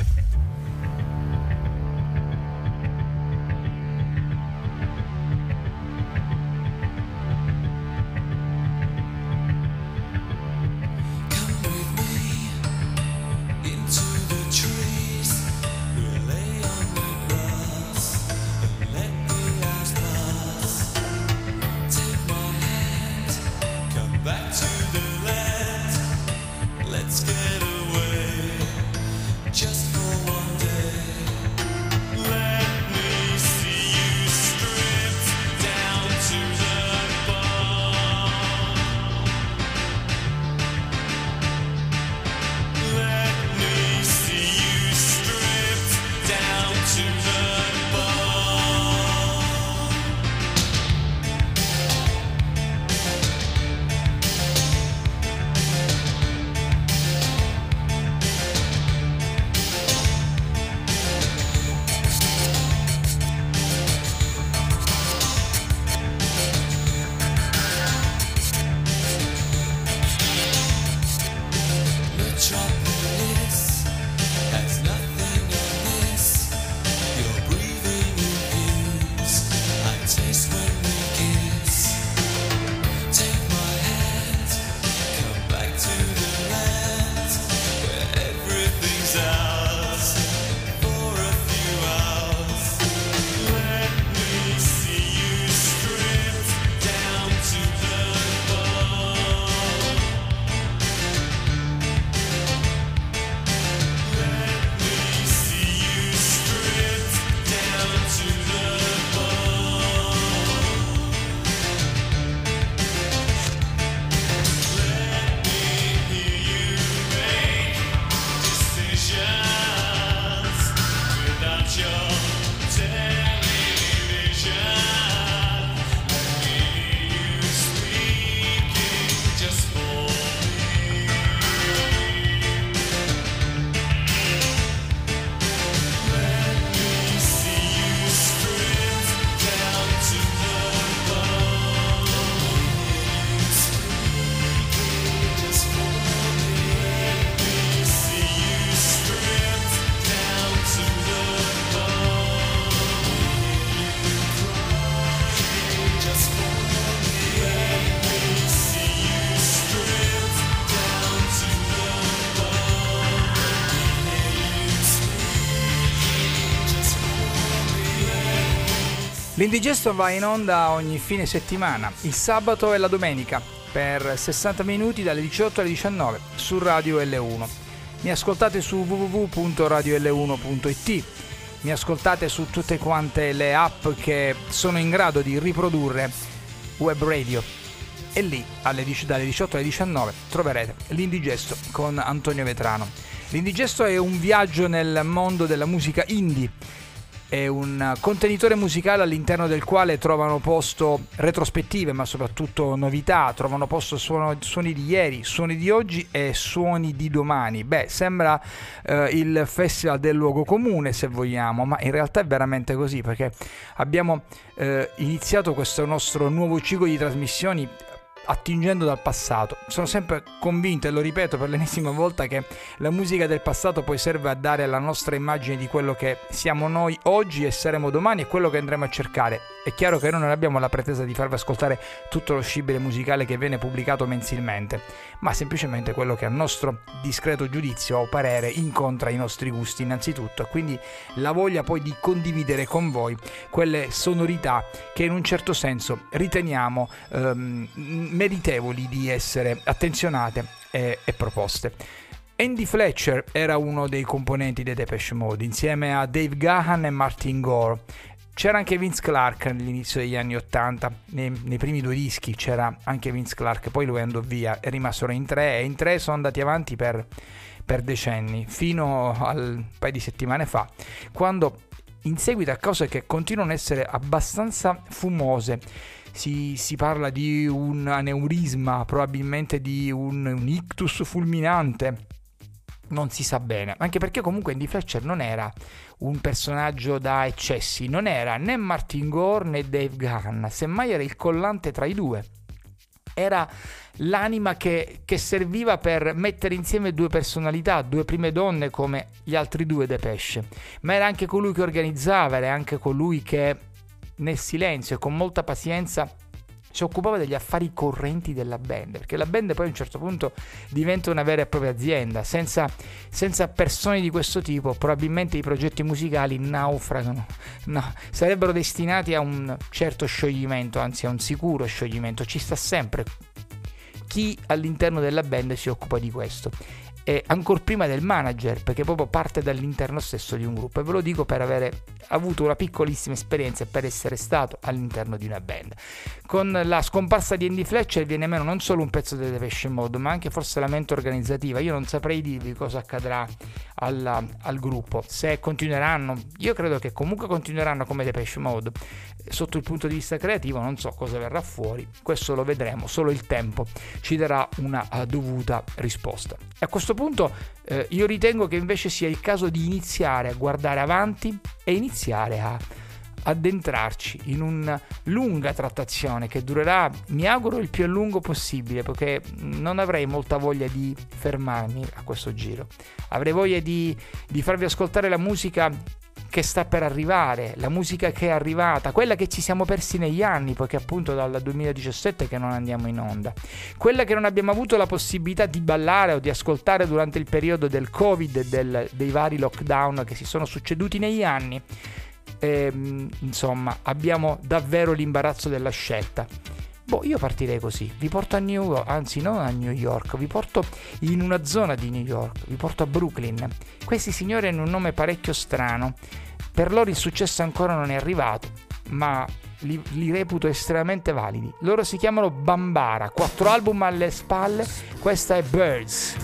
L'indigesto 169.37 169.93
va 169.93 170.09
in 170.09 170.25
onda 170.25 170.71
ogni 170.71 170.97
fine 170.97 171.27
settimana, 171.27 171.91
il 172.01 172.13
sabato 172.13 172.73
e 172.73 172.79
la 172.79 172.87
domenica, 172.87 173.39
per 173.71 174.17
60 174.17 174.63
minuti 174.63 175.03
dalle 175.03 175.21
18 175.21 175.61
alle 175.61 175.69
19 175.69 176.19
su 176.33 176.57
Radio 176.57 176.99
L1. 176.99 177.47
Mi 178.01 178.09
ascoltate 178.09 178.61
su 178.61 178.77
www.radiol1.it, 178.77 181.03
mi 181.61 181.71
ascoltate 181.71 182.27
su 182.29 182.49
tutte 182.49 182.79
quante 182.79 183.31
le 183.31 183.53
app 183.53 183.89
che 183.99 184.33
sono 184.49 184.79
in 184.79 184.89
grado 184.89 185.21
di 185.21 185.37
riprodurre 185.37 186.11
web 186.77 187.03
radio 187.03 187.43
e 188.13 188.21
lì 188.23 188.43
dalle 188.63 188.83
18 188.83 189.55
alle 189.55 189.65
19 189.65 190.13
troverete 190.31 190.73
l'indigesto 190.95 191.55
con 191.69 191.99
Antonio 191.99 192.43
Vetrano. 192.43 192.89
L'indigesto 193.29 193.85
è 193.85 193.97
un 193.97 194.19
viaggio 194.19 194.67
nel 194.67 195.01
mondo 195.03 195.45
della 195.45 195.67
musica 195.67 196.03
indie 196.07 196.49
è 197.29 197.47
un 197.47 197.93
contenitore 197.99 198.55
musicale 198.55 199.03
all'interno 199.03 199.47
del 199.47 199.63
quale 199.63 199.97
trovano 199.97 200.39
posto 200.39 201.07
retrospettive, 201.15 201.91
ma 201.91 202.05
soprattutto 202.05 202.75
novità, 202.75 203.33
trovano 203.35 203.67
posto 203.67 203.97
suono, 203.97 204.37
suoni 204.39 204.73
di 204.73 204.85
ieri, 204.85 205.23
suoni 205.23 205.57
di 205.57 205.69
oggi 205.69 206.07
e 206.11 206.31
suoni 206.33 206.95
di 206.95 207.09
domani. 207.09 207.63
Beh, 207.63 207.87
sembra 207.89 208.41
eh, 208.83 209.09
il 209.11 209.43
festival 209.45 209.99
del 209.99 210.15
luogo 210.15 210.45
comune, 210.45 210.93
se 210.93 211.07
vogliamo, 211.07 211.65
ma 211.65 211.77
in 211.81 211.91
realtà 211.91 212.21
è 212.21 212.25
veramente 212.25 212.75
così, 212.75 213.01
perché 213.01 213.33
abbiamo 213.75 214.21
eh, 214.55 214.91
iniziato 214.97 215.53
questo 215.53 215.85
nostro 215.85 216.29
nuovo 216.29 216.61
ciclo 216.61 216.85
di 216.85 216.97
trasmissioni 216.97 217.67
attingendo 218.27 218.85
dal 218.85 219.01
passato. 219.01 219.57
Sono 219.67 219.85
sempre 219.85 220.23
convinto, 220.39 220.87
e 220.87 220.91
lo 220.91 221.01
ripeto 221.01 221.37
per 221.37 221.49
l'ennesima 221.49 221.91
volta, 221.91 222.27
che 222.27 222.45
la 222.77 222.91
musica 222.91 223.27
del 223.27 223.41
passato 223.41 223.83
poi 223.83 223.97
serve 223.97 224.29
a 224.29 224.35
dare 224.35 224.65
la 224.67 224.79
nostra 224.79 225.15
immagine 225.15 225.57
di 225.57 225.67
quello 225.67 225.95
che 225.95 226.19
siamo 226.29 226.67
noi 226.67 226.97
oggi 227.03 227.45
e 227.45 227.51
saremo 227.51 227.89
domani 227.89 228.21
e 228.21 228.27
quello 228.27 228.49
che 228.49 228.57
andremo 228.57 228.85
a 228.85 228.89
cercare. 228.89 229.41
È 229.63 229.73
chiaro 229.73 229.97
che 229.97 230.11
noi 230.11 230.21
non 230.21 230.29
abbiamo 230.29 230.59
la 230.59 230.69
pretesa 230.69 231.03
di 231.03 231.13
farvi 231.13 231.35
ascoltare 231.35 231.79
tutto 232.09 232.33
lo 232.33 232.41
scibile 232.41 232.79
musicale 232.79 233.25
che 233.25 233.37
viene 233.37 233.57
pubblicato 233.57 234.05
mensilmente, 234.05 234.81
ma 235.19 235.33
semplicemente 235.33 235.93
quello 235.93 236.15
che 236.15 236.25
a 236.25 236.29
nostro 236.29 236.79
discreto 237.01 237.49
giudizio 237.49 237.99
o 237.99 238.07
parere 238.07 238.49
incontra 238.49 239.09
i 239.09 239.15
nostri 239.15 239.49
gusti 239.49 239.83
innanzitutto 239.83 240.43
e 240.43 240.47
quindi 240.49 240.79
la 241.15 241.31
voglia 241.31 241.63
poi 241.63 241.81
di 241.81 241.95
condividere 241.99 242.65
con 242.65 242.91
voi 242.91 243.15
quelle 243.49 243.91
sonorità 243.91 244.63
che 244.93 245.03
in 245.03 245.11
un 245.11 245.23
certo 245.23 245.53
senso 245.53 246.01
riteniamo 246.11 246.89
ehm, 247.09 247.67
meritevoli 247.73 248.87
di 248.87 249.09
essere 249.09 249.59
attenzionate 249.63 250.45
e, 250.71 250.99
e 251.03 251.13
proposte. 251.13 251.73
Andy 252.39 252.65
Fletcher 252.65 253.23
era 253.31 253.57
uno 253.57 253.87
dei 253.87 254.03
componenti 254.03 254.61
dei 254.61 254.75
Depeche 254.75 255.15
Mode 255.15 255.43
insieme 255.43 255.95
a 255.95 256.05
Dave 256.05 256.37
Gahan 256.37 256.85
e 256.85 256.89
Martin 256.91 257.41
Gore. 257.41 257.79
C'era 258.37 258.59
anche 258.59 258.77
Vince 258.77 259.01
Clark 259.01 259.47
all'inizio 259.47 259.99
degli 259.99 260.15
anni 260.15 260.35
80, 260.35 260.91
nei, 261.05 261.41
nei, 261.45 261.57
primi 261.57 261.81
due 261.81 261.95
dischi 261.95 262.35
c'era 262.35 262.77
anche 262.83 263.11
Vince 263.11 263.33
Clark, 263.33 263.71
poi 263.71 263.87
lui 263.87 263.99
andò 263.99 264.19
via 264.19 264.59
rimasero 264.61 265.11
in 265.11 265.25
tre 265.25 265.57
e 265.57 265.63
in 265.63 265.73
tre 265.73 265.97
sono 265.97 266.17
andati 266.17 266.39
avanti 266.39 266.75
per, 266.75 267.03
per 267.65 267.81
decenni, 267.81 268.45
fino 268.47 269.11
al 269.19 269.65
paio 269.79 269.91
di 269.91 269.99
settimane 269.99 270.45
fa, 270.45 270.69
quando 271.11 271.61
in 272.03 272.17
seguito 272.17 272.51
a 272.51 272.57
cose 272.57 272.87
che 272.87 273.07
continuano 273.07 273.49
ad 273.49 273.57
essere 273.57 273.83
abbastanza 273.83 274.83
fumose 274.87 275.59
si, 276.11 276.57
si 276.57 276.75
parla 276.75 277.09
di 277.09 277.47
un 277.47 277.87
aneurisma, 277.87 278.85
probabilmente 278.85 279.59
di 279.61 279.89
un, 279.89 280.27
un 280.27 280.47
ictus 280.47 281.03
fulminante 281.03 282.05
non 282.89 283.09
si 283.09 283.23
sa 283.23 283.39
bene, 283.39 283.75
anche 283.77 283.99
perché 283.99 284.21
comunque 284.21 284.53
Andy 284.53 284.67
Fletcher 284.67 285.03
non 285.03 285.21
era 285.21 285.51
un 285.99 286.19
personaggio 286.21 286.99
da 286.99 287.25
eccessi, 287.25 287.87
non 287.87 288.07
era 288.07 288.37
né 288.37 288.55
Martin 288.55 289.09
Gore 289.09 289.49
né 289.49 289.67
Dave 289.67 289.95
Gunn, 289.95 290.45
semmai 290.45 290.91
era 290.91 291.03
il 291.03 291.15
collante 291.15 291.71
tra 291.71 291.85
i 291.85 291.93
due. 291.93 292.23
Era 293.13 293.49
l'anima 293.97 294.55
che, 294.55 294.99
che, 295.03 295.17
serviva 295.17 295.79
per 295.79 296.13
mettere 296.13 296.53
insieme 296.53 296.93
due 296.93 297.07
personalità, 297.07 297.81
due 297.81 298.05
prime 298.05 298.31
donne 298.31 298.69
come 298.69 299.07
gli 299.23 299.35
altri 299.35 299.65
due 299.65 299.87
Depeche, 299.87 300.43
ma 300.81 300.93
era 300.93 301.07
anche 301.07 301.25
colui 301.25 301.51
che 301.51 301.63
organizzava, 301.63 302.37
era 302.37 302.53
anche 302.53 302.77
colui 302.77 303.23
che 303.23 303.57
nel 304.17 304.37
silenzio 304.37 304.95
e 304.95 304.99
con 304.99 305.15
molta 305.15 305.43
pazienza 305.43 306.07
si 306.77 306.83
occupava 306.83 307.17
degli 307.17 307.33
affari 307.33 307.71
correnti 307.73 308.35
della 308.35 308.59
band, 308.59 308.99
perché 308.99 309.17
la 309.17 309.25
band 309.25 309.55
poi 309.55 309.65
a 309.65 309.69
un 309.69 309.73
certo 309.73 309.97
punto 309.97 310.33
diventa 310.69 311.09
una 311.09 311.23
vera 311.23 311.41
e 311.41 311.47
propria 311.47 311.71
azienda, 311.71 312.23
senza, 312.23 312.69
senza 313.09 313.47
persone 313.47 313.99
di 313.99 314.11
questo 314.11 314.43
tipo 314.43 314.75
probabilmente 314.75 315.37
i 315.37 315.41
progetti 315.41 315.81
musicali 315.81 316.37
naufragano, 316.37 317.25
no, 317.65 317.93
sarebbero 318.11 318.51
destinati 318.51 319.15
a 319.15 319.21
un 319.21 319.57
certo 319.71 320.05
scioglimento, 320.05 320.77
anzi 320.77 321.07
a 321.07 321.09
un 321.09 321.17
sicuro 321.17 321.65
scioglimento, 321.65 322.23
ci 322.25 322.37
sta 322.37 322.55
sempre 322.55 323.05
chi 324.05 324.37
all'interno 324.45 324.99
della 324.99 325.23
band 325.23 325.53
si 325.53 325.69
occupa 325.69 325.97
di 325.97 326.11
questo 326.11 326.51
e 327.07 327.23
ancora 327.27 327.61
prima 327.63 327.87
del 327.87 328.01
manager, 328.01 328.63
perché 328.63 328.83
proprio 328.83 329.07
parte 329.07 329.41
dall'interno 329.41 330.01
stesso 330.01 330.35
di 330.35 330.43
un 330.43 330.53
gruppo. 330.53 330.81
E 330.81 330.83
ve 330.83 330.91
lo 330.91 330.99
dico 330.99 331.23
per 331.23 331.41
avere 331.41 331.83
avuto 332.09 332.43
una 332.43 332.57
piccolissima 332.57 333.15
esperienza 333.15 333.63
e 333.63 333.65
per 333.65 333.85
essere 333.85 334.17
stato 334.17 334.57
all'interno 334.63 335.15
di 335.15 335.25
una 335.25 335.39
band. 335.39 335.73
Con 336.25 336.59
la 336.65 336.81
scomparsa 336.81 337.37
di 337.37 337.47
Andy 337.47 337.63
Fletcher 337.63 338.05
viene 338.05 338.27
meno 338.27 338.43
non 338.43 338.59
solo 338.59 338.81
un 338.81 338.89
pezzo 338.89 339.15
del 339.15 339.31
Depeche 339.31 339.69
Mode, 339.69 339.97
ma 339.97 340.11
anche 340.11 340.29
forse 340.29 340.59
la 340.59 340.67
mente 340.67 340.93
organizzativa. 340.93 341.61
Io 341.61 341.71
non 341.71 341.85
saprei 341.85 342.19
dirvi 342.19 342.51
cosa 342.51 342.79
accadrà 342.79 343.25
alla, 343.75 344.21
al 344.41 344.59
gruppo, 344.59 345.01
se 345.07 345.39
continueranno. 345.39 346.17
Io 346.39 346.53
credo 346.53 346.77
che 346.77 346.91
comunque 346.91 347.27
continueranno 347.27 347.85
come 347.85 348.03
Depeche 348.03 348.39
Mode. 348.39 348.71
Sotto 349.29 349.55
il 349.55 349.63
punto 349.63 349.87
di 349.87 349.95
vista 349.95 350.17
creativo 350.17 350.59
non 350.59 350.77
so 350.77 350.89
cosa 350.89 351.17
verrà 351.17 351.41
fuori, 351.41 351.87
questo 352.01 352.33
lo 352.33 352.45
vedremo, 352.45 352.87
solo 352.87 353.11
il 353.11 353.25
tempo 353.25 353.65
ci 353.99 354.15
darà 354.15 354.47
una 354.57 354.87
uh, 354.89 355.05
dovuta 355.05 355.63
risposta. 355.75 356.35
E 356.35 356.59
a 356.59 356.67
questo 356.67 356.93
punto 356.97 357.31
eh, 357.63 357.85
io 357.91 358.05
ritengo 358.05 358.47
che 358.47 358.55
invece 358.55 358.89
sia 358.89 359.07
il 359.07 359.19
caso 359.19 359.49
di 359.49 359.65
iniziare 359.65 360.29
a 360.29 360.33
guardare 360.33 360.79
avanti 360.79 361.37
e 361.63 361.73
iniziare 361.73 362.39
a 362.39 362.57
addentrarci 363.23 364.21
in 364.25 364.41
una 364.41 364.79
lunga 365.03 365.53
trattazione 365.53 366.27
che 366.27 366.43
durerà, 366.43 366.89
mi 367.09 367.27
auguro, 367.27 367.57
il 367.57 367.69
più 367.69 367.83
a 367.83 367.87
lungo 367.87 368.21
possibile, 368.21 368.83
perché 368.83 369.21
non 369.39 369.79
avrei 369.79 370.05
molta 370.05 370.37
voglia 370.37 370.67
di 370.67 370.95
fermarmi 370.95 371.85
a 371.95 372.03
questo 372.03 372.33
giro. 372.33 372.67
Avrei 373.09 373.33
voglia 373.33 373.59
di, 373.59 373.95
di 374.27 374.41
farvi 374.41 374.65
ascoltare 374.65 375.09
la 375.09 375.17
musica 375.17 375.69
che 376.37 376.43
sta 376.43 376.65
per 376.65 376.83
arrivare, 376.83 377.55
la 377.55 377.67
musica 377.67 378.11
che 378.11 378.27
è 378.27 378.29
arrivata, 378.29 378.91
quella 378.91 379.15
che 379.15 379.27
ci 379.27 379.41
siamo 379.41 379.65
persi 379.65 379.97
negli 379.97 380.21
anni, 380.21 380.53
poiché 380.53 380.75
appunto 380.75 381.15
dal 381.15 381.41
2017 381.41 382.27
che 382.27 382.37
non 382.37 382.51
andiamo 382.51 382.87
in 382.87 382.99
onda, 382.99 383.33
quella 383.75 384.03
che 384.03 384.13
non 384.13 384.23
abbiamo 384.23 384.51
avuto 384.51 384.77
la 384.77 384.85
possibilità 384.85 385.47
di 385.47 385.61
ballare 385.61 386.13
o 386.13 386.19
di 386.19 386.29
ascoltare 386.29 386.85
durante 386.85 387.17
il 387.17 387.25
periodo 387.27 387.67
del 387.67 387.89
Covid 387.89 388.35
e 388.35 388.45
del, 388.45 388.87
dei 388.91 389.09
vari 389.09 389.39
lockdown 389.39 390.03
che 390.05 390.13
si 390.13 390.25
sono 390.25 390.45
succeduti 390.45 390.99
negli 390.99 391.23
anni. 391.23 391.59
E, 392.37 392.69
ehm, 392.71 393.09
insomma, 393.21 393.75
abbiamo 393.81 394.37
davvero 394.43 394.91
l'imbarazzo 394.91 395.49
della 395.49 395.71
scelta. 395.71 396.27
Boh, 396.83 397.03
io 397.03 397.17
partirei 397.17 397.59
così, 397.59 397.91
vi 397.97 398.09
porto 398.09 398.35
a 398.35 398.39
New 398.39 398.63
York, 398.63 398.87
anzi 398.87 399.21
non 399.21 399.39
a 399.39 399.49
New 399.49 399.71
York, 399.71 400.15
vi 400.17 400.27
porto 400.27 400.63
in 400.99 401.19
una 401.19 401.43
zona 401.43 401.73
di 401.73 401.89
New 401.89 402.05
York, 402.05 402.45
vi 402.45 402.55
porto 402.55 402.83
a 402.83 402.85
Brooklyn. 402.85 403.45
Questi 403.83 404.11
signori 404.13 404.47
hanno 404.47 404.61
un 404.61 404.69
nome 404.69 404.93
parecchio 404.93 405.33
strano, 405.33 405.95
per 406.57 406.73
loro 406.73 406.89
il 406.89 406.95
successo 406.95 407.43
ancora 407.43 407.75
non 407.75 407.91
è 407.91 407.95
arrivato, 407.95 408.47
ma 408.89 409.23
li, 409.59 409.79
li 409.91 410.11
reputo 410.11 410.47
estremamente 410.47 411.11
validi. 411.11 411.53
Loro 411.59 411.83
si 411.83 411.97
chiamano 411.97 412.31
Bambara, 412.31 413.11
quattro 413.11 413.49
album 413.49 413.83
alle 413.83 414.09
spalle, 414.09 414.65
questa 414.99 415.37
è 415.37 415.43
Birds. 415.43 416.15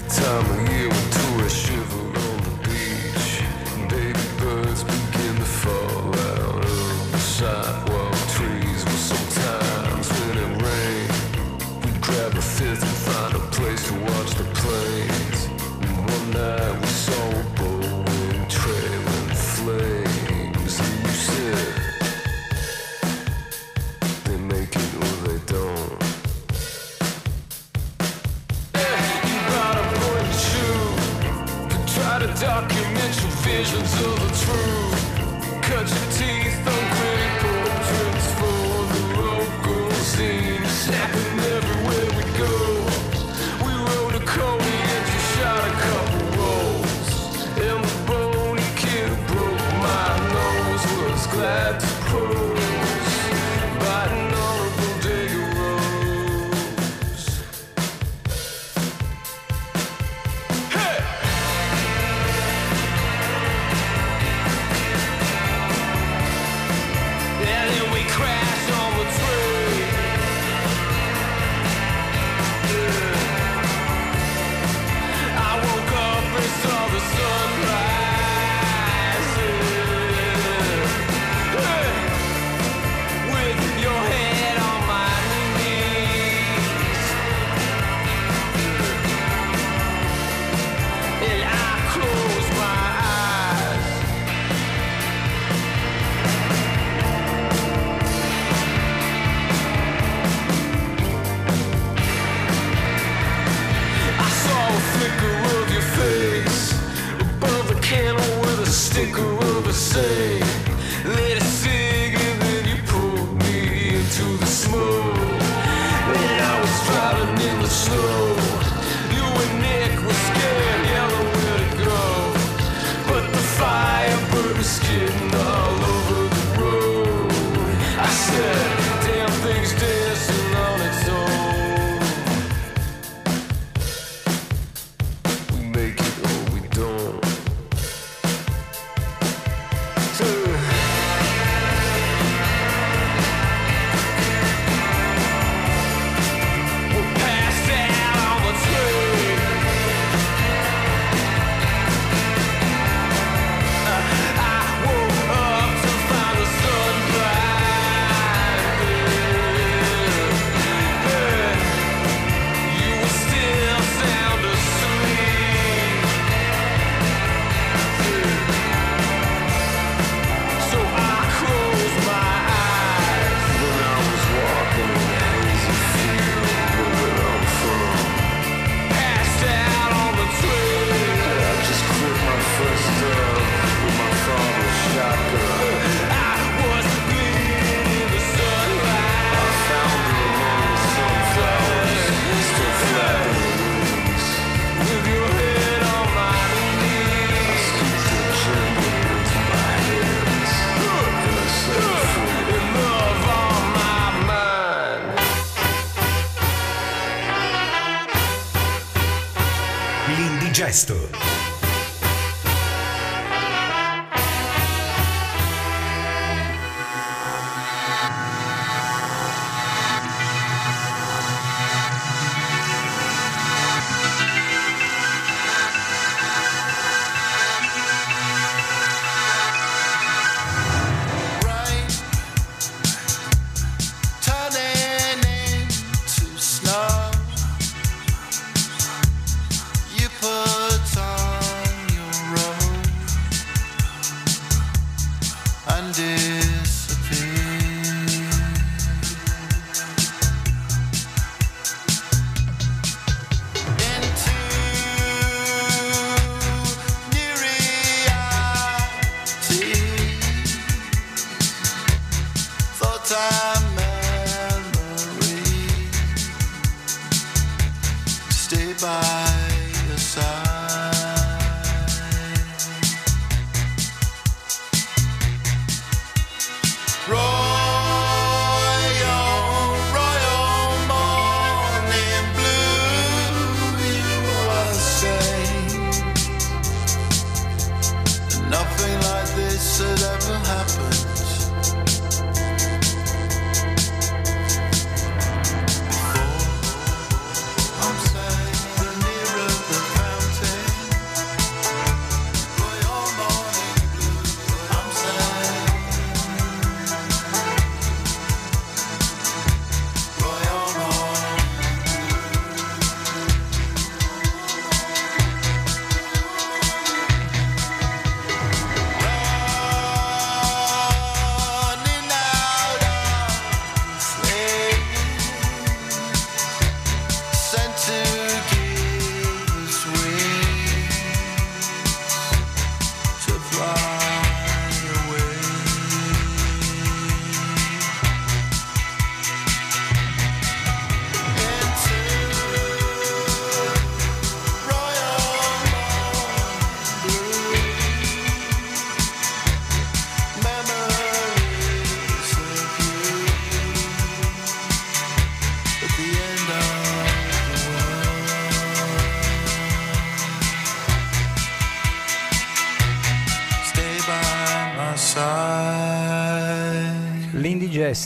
Visions 33.64 33.94
of 33.94 34.16
the 34.20 34.32
truth. 34.44 35.62
Cut 35.62 35.88
your 35.88 36.12
teeth 36.12 36.43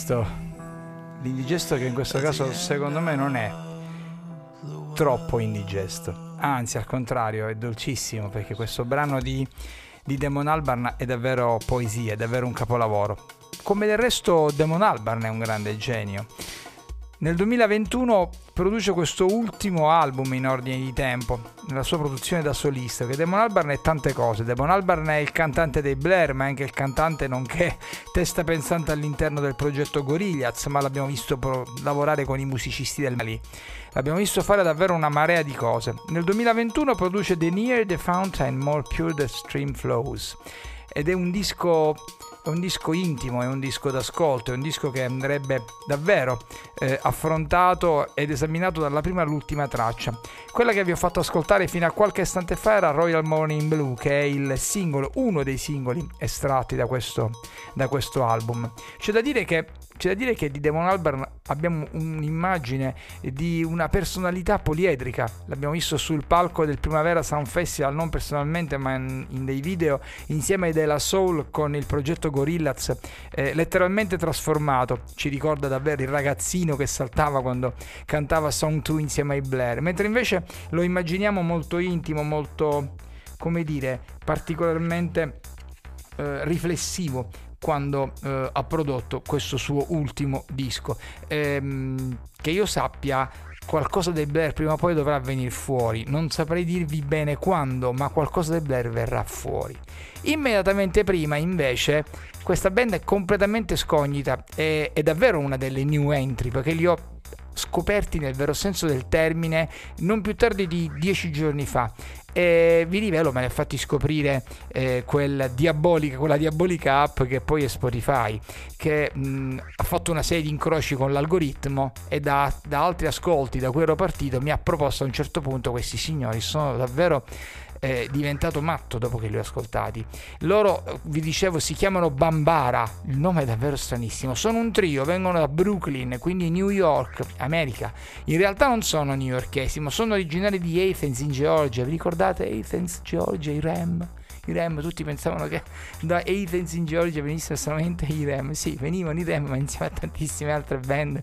L'indigesto. 0.08 0.26
L'indigesto 1.20 1.76
che 1.76 1.84
in 1.84 1.92
questo 1.92 2.18
caso 2.20 2.50
secondo 2.52 3.00
me 3.00 3.14
non 3.14 3.36
è 3.36 3.52
troppo 4.94 5.38
indigesto. 5.38 6.34
Anzi, 6.38 6.78
al 6.78 6.86
contrario, 6.86 7.48
è 7.48 7.56
dolcissimo 7.56 8.28
perché 8.28 8.54
questo 8.54 8.84
brano 8.84 9.20
di, 9.20 9.46
di 10.04 10.16
Demon 10.16 10.46
Albarn 10.46 10.94
è 10.96 11.04
davvero 11.04 11.58
poesia, 11.64 12.14
è 12.14 12.16
davvero 12.16 12.46
un 12.46 12.52
capolavoro. 12.52 13.26
Come 13.62 13.86
del 13.86 13.98
resto 13.98 14.50
Demon 14.54 14.82
Albarn 14.82 15.24
è 15.24 15.28
un 15.28 15.38
grande 15.40 15.76
genio. 15.76 16.26
Nel 17.20 17.34
2021 17.34 18.30
produce 18.52 18.92
questo 18.92 19.26
ultimo 19.26 19.90
album 19.90 20.34
in 20.34 20.46
ordine 20.46 20.76
di 20.76 20.92
tempo, 20.92 21.40
nella 21.66 21.82
sua 21.82 21.98
produzione 21.98 22.42
da 22.42 22.52
solista, 22.52 23.06
che 23.06 23.16
Damon 23.16 23.40
Albarn 23.40 23.70
è 23.70 23.80
tante 23.80 24.12
cose. 24.12 24.44
Damon 24.44 24.70
Albarn 24.70 25.08
è 25.08 25.16
il 25.16 25.32
cantante 25.32 25.82
dei 25.82 25.96
Blair, 25.96 26.32
ma 26.32 26.44
è 26.44 26.48
anche 26.50 26.62
il 26.62 26.70
cantante 26.70 27.26
nonché 27.26 27.76
testa 28.12 28.44
pensante 28.44 28.92
all'interno 28.92 29.40
del 29.40 29.56
progetto 29.56 30.04
Gorillaz, 30.04 30.66
ma 30.66 30.80
l'abbiamo 30.80 31.08
visto 31.08 31.36
pro- 31.38 31.66
lavorare 31.82 32.24
con 32.24 32.38
i 32.38 32.44
musicisti 32.44 33.02
del 33.02 33.16
Mali. 33.16 33.40
L'abbiamo 33.94 34.18
visto 34.18 34.40
fare 34.40 34.62
davvero 34.62 34.94
una 34.94 35.08
marea 35.08 35.42
di 35.42 35.54
cose. 35.54 35.96
Nel 36.10 36.22
2021 36.22 36.94
produce 36.94 37.36
The 37.36 37.50
Near 37.50 37.84
the 37.84 37.98
Fountain, 37.98 38.56
More 38.56 38.82
Pure 38.82 39.14
the 39.14 39.26
Stream 39.26 39.72
Flows 39.72 40.36
ed 40.90 41.08
è 41.08 41.12
un 41.12 41.30
disco 41.30 41.94
è 42.50 42.54
un 42.54 42.60
disco 42.60 42.92
intimo, 42.92 43.42
è 43.42 43.46
un 43.46 43.60
disco 43.60 43.90
d'ascolto, 43.90 44.52
è 44.52 44.54
un 44.54 44.62
disco 44.62 44.90
che 44.90 45.04
andrebbe 45.04 45.64
davvero 45.86 46.38
eh, 46.78 46.98
affrontato 47.02 48.14
ed 48.14 48.30
esaminato 48.30 48.80
dalla 48.80 49.00
prima 49.00 49.22
all'ultima 49.22 49.68
traccia. 49.68 50.18
Quella 50.50 50.72
che 50.72 50.84
vi 50.84 50.92
ho 50.92 50.96
fatto 50.96 51.20
ascoltare 51.20 51.68
fino 51.68 51.86
a 51.86 51.90
qualche 51.90 52.22
istante 52.22 52.56
fa 52.56 52.76
era 52.76 52.90
Royal 52.90 53.24
Morning 53.24 53.62
Blue, 53.62 53.94
che 53.94 54.20
è 54.20 54.24
il 54.24 54.58
singolo, 54.58 55.10
uno 55.14 55.42
dei 55.42 55.58
singoli 55.58 56.06
estratti 56.16 56.74
da 56.74 56.86
questo, 56.86 57.30
da 57.74 57.88
questo 57.88 58.24
album. 58.24 58.70
C'è 58.96 59.12
da 59.12 59.20
dire 59.20 59.44
che 59.44 59.66
c'è 59.98 60.10
da 60.10 60.14
dire 60.14 60.34
che 60.34 60.48
di 60.48 60.60
Demon 60.60 60.86
Albarn 60.86 61.26
abbiamo 61.48 61.84
un'immagine 61.90 62.94
di 63.20 63.64
una 63.64 63.88
personalità 63.88 64.60
poliedrica. 64.60 65.28
L'abbiamo 65.46 65.74
visto 65.74 65.96
sul 65.96 66.24
palco 66.24 66.64
del 66.64 66.78
Primavera 66.78 67.22
Sound 67.22 67.48
Festival, 67.48 67.94
non 67.94 68.08
personalmente, 68.08 68.76
ma 68.76 68.94
in, 68.94 69.26
in 69.30 69.44
dei 69.44 69.60
video 69.60 70.00
insieme 70.26 70.68
ai 70.68 70.72
Della 70.72 71.00
Soul 71.00 71.50
con 71.50 71.74
il 71.74 71.84
progetto 71.84 72.30
Gorillaz, 72.30 72.96
eh, 73.34 73.54
letteralmente 73.54 74.16
trasformato. 74.16 75.00
Ci 75.16 75.28
ricorda 75.28 75.66
davvero 75.66 76.00
il 76.00 76.08
ragazzino 76.08 76.76
che 76.76 76.86
saltava 76.86 77.42
quando 77.42 77.74
cantava 78.04 78.52
Song 78.52 78.80
2 78.80 79.00
insieme 79.00 79.34
ai 79.34 79.40
Blair. 79.40 79.80
Mentre 79.80 80.06
invece 80.06 80.44
lo 80.70 80.82
immaginiamo 80.82 81.42
molto 81.42 81.78
intimo, 81.78 82.22
molto, 82.22 82.94
come 83.36 83.64
dire, 83.64 84.00
particolarmente 84.24 85.40
eh, 86.16 86.44
riflessivo 86.44 87.28
quando 87.60 88.12
eh, 88.22 88.50
ha 88.52 88.64
prodotto 88.64 89.22
questo 89.26 89.56
suo 89.56 89.86
ultimo 89.88 90.44
disco. 90.50 90.96
Ehm, 91.26 92.18
che 92.40 92.50
io 92.50 92.66
sappia, 92.66 93.28
qualcosa 93.68 94.12
del 94.12 94.26
Blair 94.26 94.54
prima 94.54 94.72
o 94.72 94.76
poi 94.76 94.94
dovrà 94.94 95.18
venire 95.20 95.50
fuori. 95.50 96.04
Non 96.08 96.30
saprei 96.30 96.64
dirvi 96.64 97.02
bene 97.02 97.36
quando, 97.36 97.92
ma 97.92 98.08
qualcosa 98.08 98.52
del 98.52 98.62
Blair 98.62 98.88
verrà 98.88 99.22
fuori. 99.24 99.78
Immediatamente 100.22 101.04
prima, 101.04 101.36
invece, 101.36 102.04
questa 102.42 102.70
band 102.70 102.94
è 102.94 103.04
completamente 103.04 103.76
scognita. 103.76 104.42
È, 104.54 104.90
è 104.94 105.02
davvero 105.02 105.38
una 105.38 105.56
delle 105.56 105.84
new 105.84 106.10
entry 106.10 106.50
perché 106.50 106.72
li 106.72 106.86
ho 106.86 106.96
scoperti 107.58 108.20
nel 108.20 108.34
vero 108.34 108.52
senso 108.52 108.86
del 108.86 109.08
termine 109.08 109.68
non 109.98 110.20
più 110.20 110.36
tardi 110.36 110.68
di 110.68 110.90
dieci 110.96 111.32
giorni 111.32 111.66
fa 111.66 111.92
e 112.32 112.86
vi 112.88 112.98
rivelo, 112.98 113.32
ne 113.32 113.46
ha 113.46 113.48
fatti 113.48 113.76
scoprire 113.76 114.44
eh, 114.68 115.02
quel 115.06 115.50
diabolica, 115.54 116.18
quella 116.18 116.36
diabolica 116.36 117.00
app 117.02 117.22
che 117.22 117.40
poi 117.40 117.64
è 117.64 117.68
Spotify, 117.68 118.38
che 118.76 119.10
mh, 119.12 119.58
ha 119.76 119.84
fatto 119.84 120.10
una 120.10 120.22
serie 120.22 120.42
di 120.42 120.50
incroci 120.50 120.94
con 120.94 121.12
l'algoritmo 121.12 121.92
e 122.08 122.20
da, 122.20 122.52
da 122.66 122.84
altri 122.84 123.06
ascolti 123.06 123.58
da 123.58 123.70
cui 123.70 123.82
ero 123.82 123.94
partito 123.94 124.40
mi 124.40 124.50
ha 124.50 124.58
proposto 124.58 125.04
a 125.04 125.06
un 125.06 125.12
certo 125.12 125.40
punto 125.40 125.70
questi 125.70 125.96
signori, 125.96 126.40
sono 126.40 126.76
davvero 126.76 127.24
eh, 127.80 128.08
diventato 128.10 128.60
matto 128.60 128.98
dopo 128.98 129.18
che 129.18 129.28
li 129.28 129.36
ho 129.36 129.40
ascoltati. 129.40 130.04
Loro, 130.40 131.00
vi 131.04 131.20
dicevo, 131.20 131.58
si 131.58 131.74
chiamano 131.74 132.10
Bambara, 132.10 132.88
il 133.06 133.18
nome 133.18 133.42
è 133.42 133.44
davvero 133.44 133.76
stranissimo. 133.76 134.34
Sono 134.34 134.58
un 134.58 134.72
trio, 134.72 135.04
vengono 135.04 135.38
da 135.38 135.48
Brooklyn, 135.48 136.16
quindi 136.18 136.50
New 136.50 136.70
York, 136.70 137.24
America. 137.38 137.92
In 138.24 138.38
realtà 138.38 138.68
non 138.68 138.82
sono 138.82 139.14
newyorkesi, 139.14 139.80
ma 139.80 139.90
sono 139.90 140.14
originari 140.14 140.58
di 140.58 140.80
Athens 140.80 141.20
in 141.20 141.30
Georgia. 141.30 141.84
Vi 141.84 141.90
ricordate 141.90 142.44
Athens, 142.44 143.00
Georgia, 143.02 143.50
i 143.50 143.60
Rem? 143.60 144.08
i 144.50 144.52
Rem, 144.52 144.80
tutti 144.80 145.04
pensavano 145.04 145.46
che 145.46 145.62
da 146.00 146.16
Athens 146.16 146.72
in 146.72 146.86
Georgia 146.86 147.22
venissero 147.22 147.56
solamente 147.56 148.06
i 148.06 148.24
Rem, 148.24 148.52
sì, 148.52 148.76
venivano 148.80 149.20
i 149.20 149.24
Rem, 149.24 149.46
ma 149.46 149.56
insieme 149.56 149.86
a 149.86 149.90
tantissime 149.90 150.52
altre 150.52 150.78
band 150.78 151.20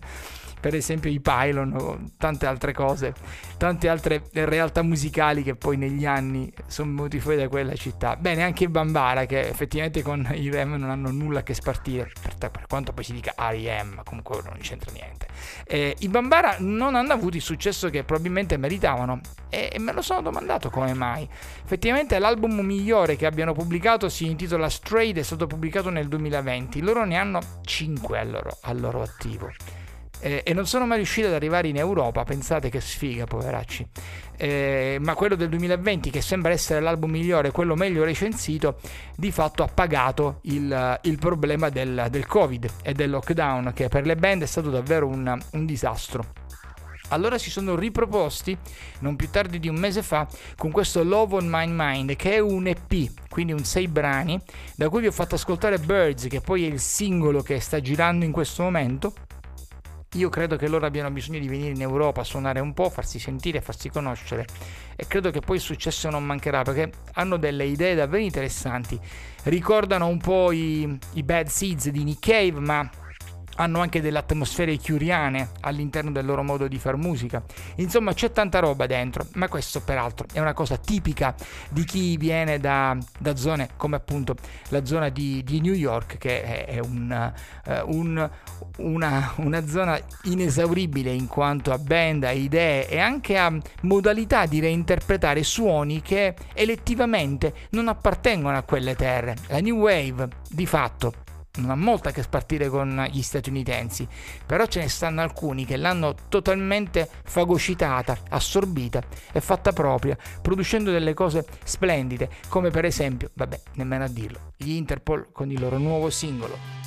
per 0.66 0.74
esempio 0.74 1.08
i 1.08 1.20
Pylon 1.20 1.76
o 1.78 2.00
tante 2.18 2.44
altre 2.44 2.72
cose, 2.72 3.14
tante 3.56 3.88
altre 3.88 4.24
realtà 4.32 4.82
musicali 4.82 5.44
che 5.44 5.54
poi 5.54 5.76
negli 5.76 6.04
anni 6.04 6.52
sono 6.66 6.92
venuti 6.92 7.20
fuori 7.20 7.36
da 7.36 7.46
quella 7.46 7.76
città. 7.76 8.16
Bene, 8.16 8.42
anche 8.42 8.68
Bambara 8.68 9.26
che 9.26 9.46
effettivamente 9.46 10.02
con 10.02 10.28
i 10.34 10.50
Rem 10.50 10.74
non 10.74 10.90
hanno 10.90 11.12
nulla 11.12 11.38
a 11.38 11.42
che 11.44 11.54
spartire, 11.54 12.10
per, 12.20 12.50
per 12.50 12.66
quanto 12.66 12.92
poi 12.92 13.04
si 13.04 13.12
dica 13.12 13.32
R.E.M., 13.38 14.02
comunque 14.02 14.40
non 14.42 14.56
c'entra 14.58 14.90
niente. 14.90 15.28
Eh, 15.68 15.94
I 16.00 16.08
Bambara 16.08 16.56
non 16.58 16.96
hanno 16.96 17.12
avuto 17.12 17.36
il 17.36 17.42
successo 17.42 17.88
che 17.88 18.02
probabilmente 18.02 18.56
meritavano 18.56 19.20
e, 19.48 19.70
e 19.72 19.78
me 19.78 19.92
lo 19.92 20.02
sono 20.02 20.20
domandato 20.20 20.68
come 20.68 20.94
mai. 20.94 21.28
Effettivamente 21.62 22.18
l'album 22.18 22.58
migliore 22.58 23.14
che 23.14 23.26
abbiano 23.26 23.52
pubblicato 23.52 24.08
si 24.08 24.26
intitola 24.28 24.68
Strayed, 24.68 25.16
è 25.16 25.22
stato 25.22 25.46
pubblicato 25.46 25.90
nel 25.90 26.08
2020, 26.08 26.80
loro 26.80 27.04
ne 27.04 27.16
hanno 27.16 27.40
5 27.64 28.18
al 28.18 28.30
loro, 28.30 28.58
al 28.62 28.80
loro 28.80 29.02
attivo 29.02 29.52
eh, 30.20 30.42
e 30.44 30.54
non 30.54 30.66
sono 30.66 30.86
mai 30.86 30.98
riusciti 30.98 31.26
ad 31.26 31.34
arrivare 31.34 31.68
in 31.68 31.76
Europa, 31.76 32.24
pensate 32.24 32.70
che 32.70 32.80
sfiga, 32.80 33.24
poveracci. 33.24 33.86
Eh, 34.36 34.98
ma 35.00 35.14
quello 35.14 35.34
del 35.34 35.48
2020, 35.48 36.10
che 36.10 36.20
sembra 36.20 36.52
essere 36.52 36.80
l'album 36.80 37.10
migliore, 37.10 37.50
quello 37.50 37.74
meglio 37.74 38.04
recensito, 38.04 38.78
di 39.16 39.30
fatto 39.30 39.62
ha 39.62 39.68
pagato 39.68 40.40
il, 40.42 40.98
il 41.02 41.18
problema 41.18 41.68
del, 41.68 42.06
del, 42.10 42.26
Covid 42.26 42.68
e 42.82 42.92
del 42.92 43.10
lockdown, 43.10 43.72
che 43.74 43.88
per 43.88 44.04
le 44.04 44.16
band 44.16 44.42
è 44.42 44.46
stato 44.46 44.70
davvero 44.70 45.06
un, 45.06 45.38
un 45.52 45.66
disastro. 45.66 46.44
Allora 47.10 47.38
si 47.38 47.50
sono 47.50 47.76
riproposti 47.76 48.56
non 49.00 49.14
più 49.14 49.30
tardi 49.30 49.60
di 49.60 49.68
un 49.68 49.76
mese 49.76 50.02
fa 50.02 50.26
con 50.56 50.72
questo 50.72 51.04
Love 51.04 51.36
on 51.36 51.46
My 51.48 51.66
Mind 51.68 52.16
che 52.16 52.32
è 52.32 52.38
un 52.40 52.66
EP, 52.66 53.12
quindi 53.28 53.52
un 53.52 53.64
6 53.64 53.86
brani, 53.86 54.40
da 54.74 54.88
cui 54.88 55.02
vi 55.02 55.06
ho 55.06 55.12
fatto 55.12 55.36
ascoltare 55.36 55.78
Birds 55.78 56.26
che 56.26 56.40
poi 56.40 56.64
è 56.64 56.66
il 56.66 56.80
singolo 56.80 57.42
che 57.42 57.60
sta 57.60 57.80
girando 57.80 58.24
in 58.24 58.32
questo 58.32 58.64
momento 58.64 59.14
io 60.14 60.28
credo 60.28 60.56
che 60.56 60.68
loro 60.68 60.86
abbiano 60.86 61.10
bisogno 61.10 61.38
di 61.38 61.48
venire 61.48 61.70
in 61.70 61.80
Europa 61.80 62.20
a 62.20 62.24
suonare 62.24 62.60
un 62.60 62.72
po', 62.72 62.88
farsi 62.88 63.18
sentire, 63.18 63.60
farsi 63.60 63.90
conoscere 63.90 64.46
e 64.96 65.06
credo 65.06 65.30
che 65.30 65.40
poi 65.40 65.56
il 65.56 65.62
successo 65.62 66.08
non 66.08 66.24
mancherà 66.24 66.62
perché 66.62 66.90
hanno 67.14 67.36
delle 67.36 67.64
idee 67.64 67.94
davvero 67.94 68.22
interessanti. 68.22 68.98
Ricordano 69.44 70.06
un 70.06 70.18
po' 70.18 70.52
i, 70.52 70.98
i 71.12 71.22
Bad 71.22 71.48
Seeds 71.48 71.90
di 71.90 72.02
Nick 72.02 72.20
Cave, 72.20 72.60
ma 72.60 72.88
hanno 73.56 73.80
anche 73.80 74.00
delle 74.00 74.18
atmosfere 74.18 74.76
chiuriane 74.76 75.50
all'interno 75.60 76.10
del 76.10 76.24
loro 76.24 76.42
modo 76.42 76.68
di 76.68 76.78
far 76.78 76.96
musica. 76.96 77.42
Insomma, 77.76 78.14
c'è 78.14 78.32
tanta 78.32 78.58
roba 78.58 78.86
dentro, 78.86 79.26
ma 79.34 79.48
questo 79.48 79.80
peraltro 79.80 80.26
è 80.32 80.40
una 80.40 80.54
cosa 80.54 80.76
tipica 80.76 81.34
di 81.70 81.84
chi 81.84 82.16
viene 82.16 82.58
da, 82.58 82.96
da 83.18 83.36
zone 83.36 83.70
come 83.76 83.96
appunto 83.96 84.34
la 84.68 84.84
zona 84.84 85.08
di, 85.08 85.42
di 85.44 85.60
New 85.60 85.74
York, 85.74 86.18
che 86.18 86.64
è, 86.64 86.78
un, 86.78 87.32
uh, 87.64 87.94
un, 87.94 88.30
una, 88.78 89.32
una 89.36 89.66
zona 89.66 89.98
inesauribile 90.24 91.10
in 91.10 91.26
quanto 91.26 91.72
a 91.72 91.78
band, 91.78 92.24
a 92.24 92.30
idee 92.30 92.88
e 92.88 92.98
anche 92.98 93.36
a 93.38 93.52
modalità 93.82 94.46
di 94.46 94.60
reinterpretare 94.60 95.42
suoni 95.42 96.02
che 96.02 96.34
elettivamente 96.54 97.52
non 97.70 97.88
appartengono 97.88 98.56
a 98.56 98.62
quelle 98.62 98.94
terre. 98.94 99.36
La 99.48 99.60
New 99.60 99.76
Wave, 99.78 100.28
di 100.48 100.66
fatto, 100.66 101.24
non 101.56 101.70
ha 101.70 101.74
molta 101.74 102.10
a 102.10 102.12
che 102.12 102.22
spartire 102.22 102.68
con 102.68 103.06
gli 103.10 103.22
statunitensi, 103.22 104.06
però 104.44 104.66
ce 104.66 104.80
ne 104.80 104.88
stanno 104.88 105.20
alcuni 105.20 105.64
che 105.64 105.76
l'hanno 105.76 106.14
totalmente 106.28 107.08
fagocitata, 107.24 108.18
assorbita 108.30 109.02
e 109.32 109.40
fatta 109.40 109.72
propria, 109.72 110.16
producendo 110.42 110.90
delle 110.90 111.14
cose 111.14 111.46
splendide, 111.64 112.30
come 112.48 112.70
per 112.70 112.84
esempio, 112.84 113.30
vabbè, 113.32 113.60
nemmeno 113.74 114.04
a 114.04 114.08
dirlo, 114.08 114.52
gli 114.56 114.70
Interpol 114.70 115.28
con 115.32 115.50
il 115.50 115.60
loro 115.60 115.78
nuovo 115.78 116.10
singolo. 116.10 116.86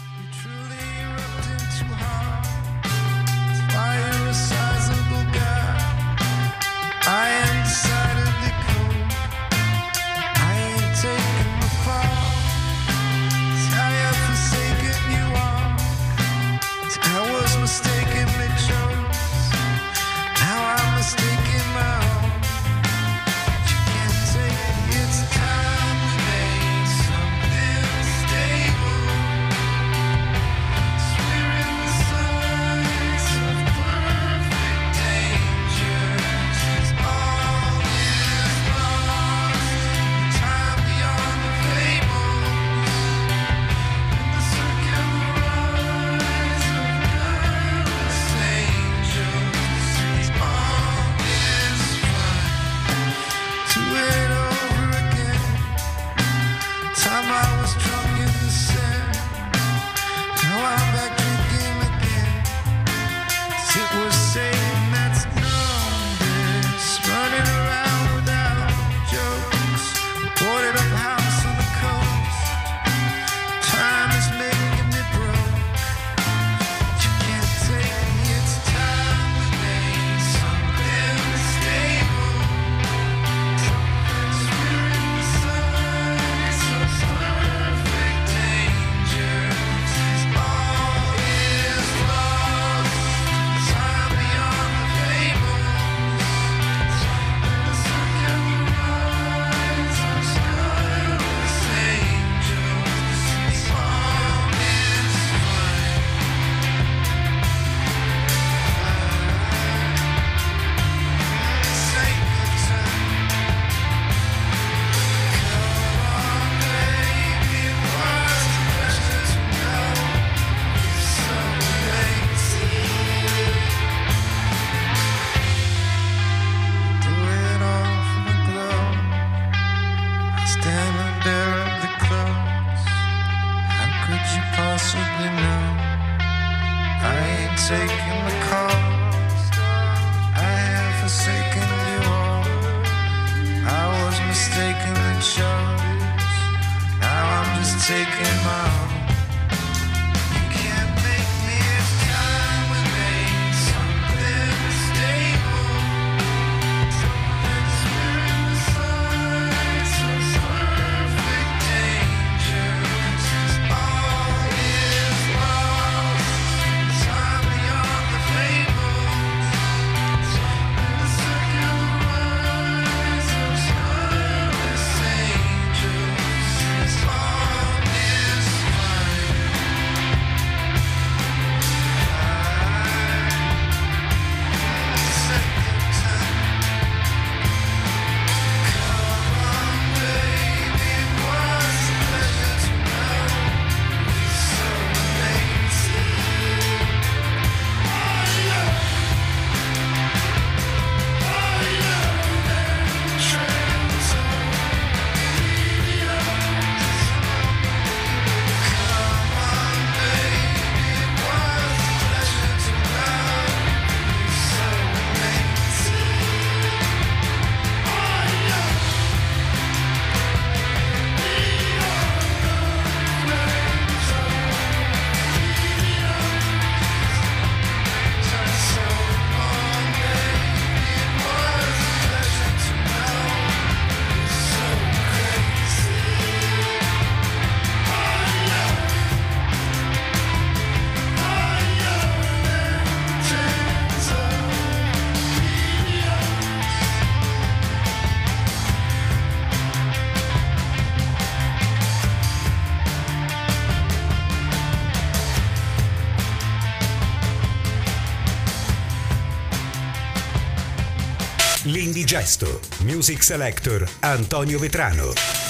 L'Indigesto, 262.20 262.60
Music 262.80 263.24
Selector 263.24 263.88
Antonio 264.02 264.60
Vetrano. 264.60 265.49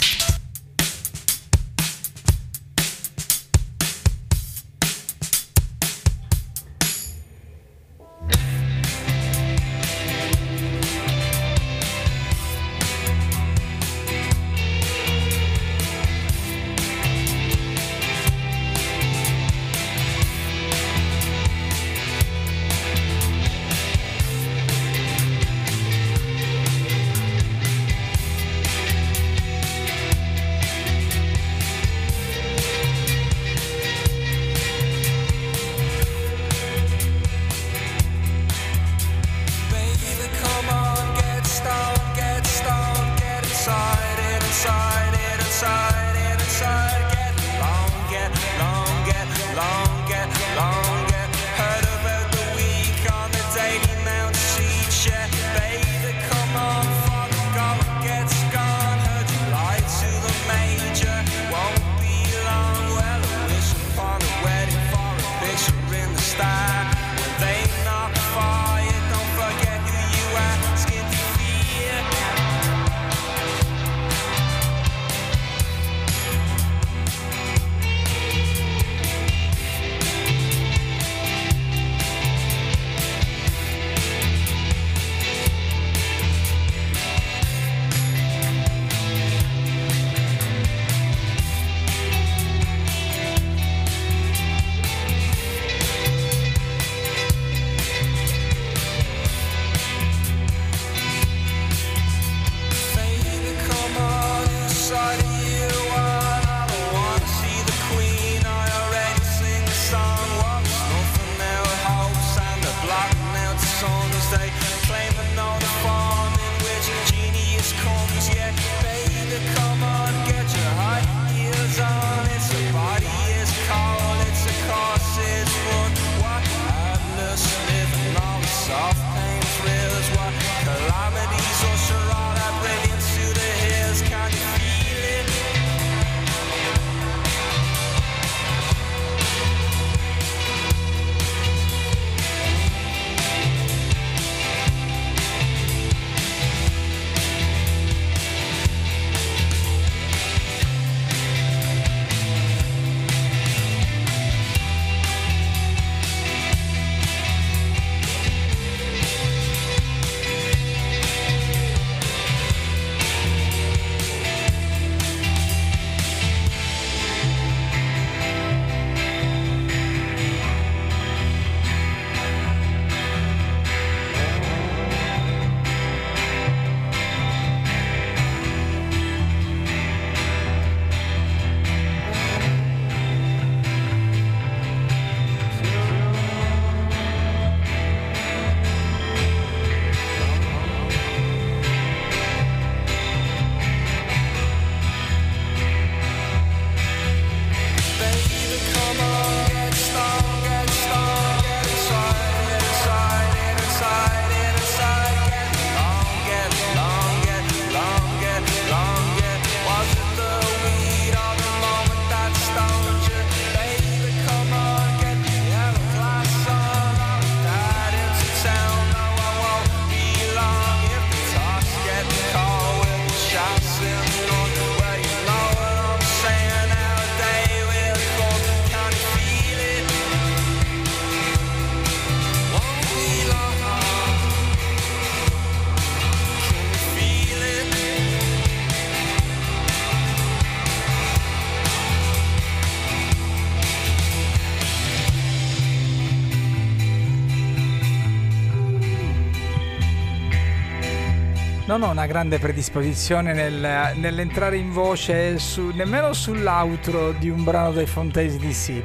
Non 251.80 251.88
ho 251.88 251.92
una 251.94 252.08
grande 252.08 252.40
predisposizione 252.40 253.32
nel, 253.32 253.96
nell'entrare 253.96 254.58
in 254.58 254.70
voce 254.70 255.40
su, 255.40 255.70
nemmeno 255.70 256.12
sull'outro 256.12 257.14
di 257.14 257.30
un 257.30 257.46
brano 257.46 257.72
dei 257.72 257.86
Fontaines 257.86 258.36
DC 258.36 258.84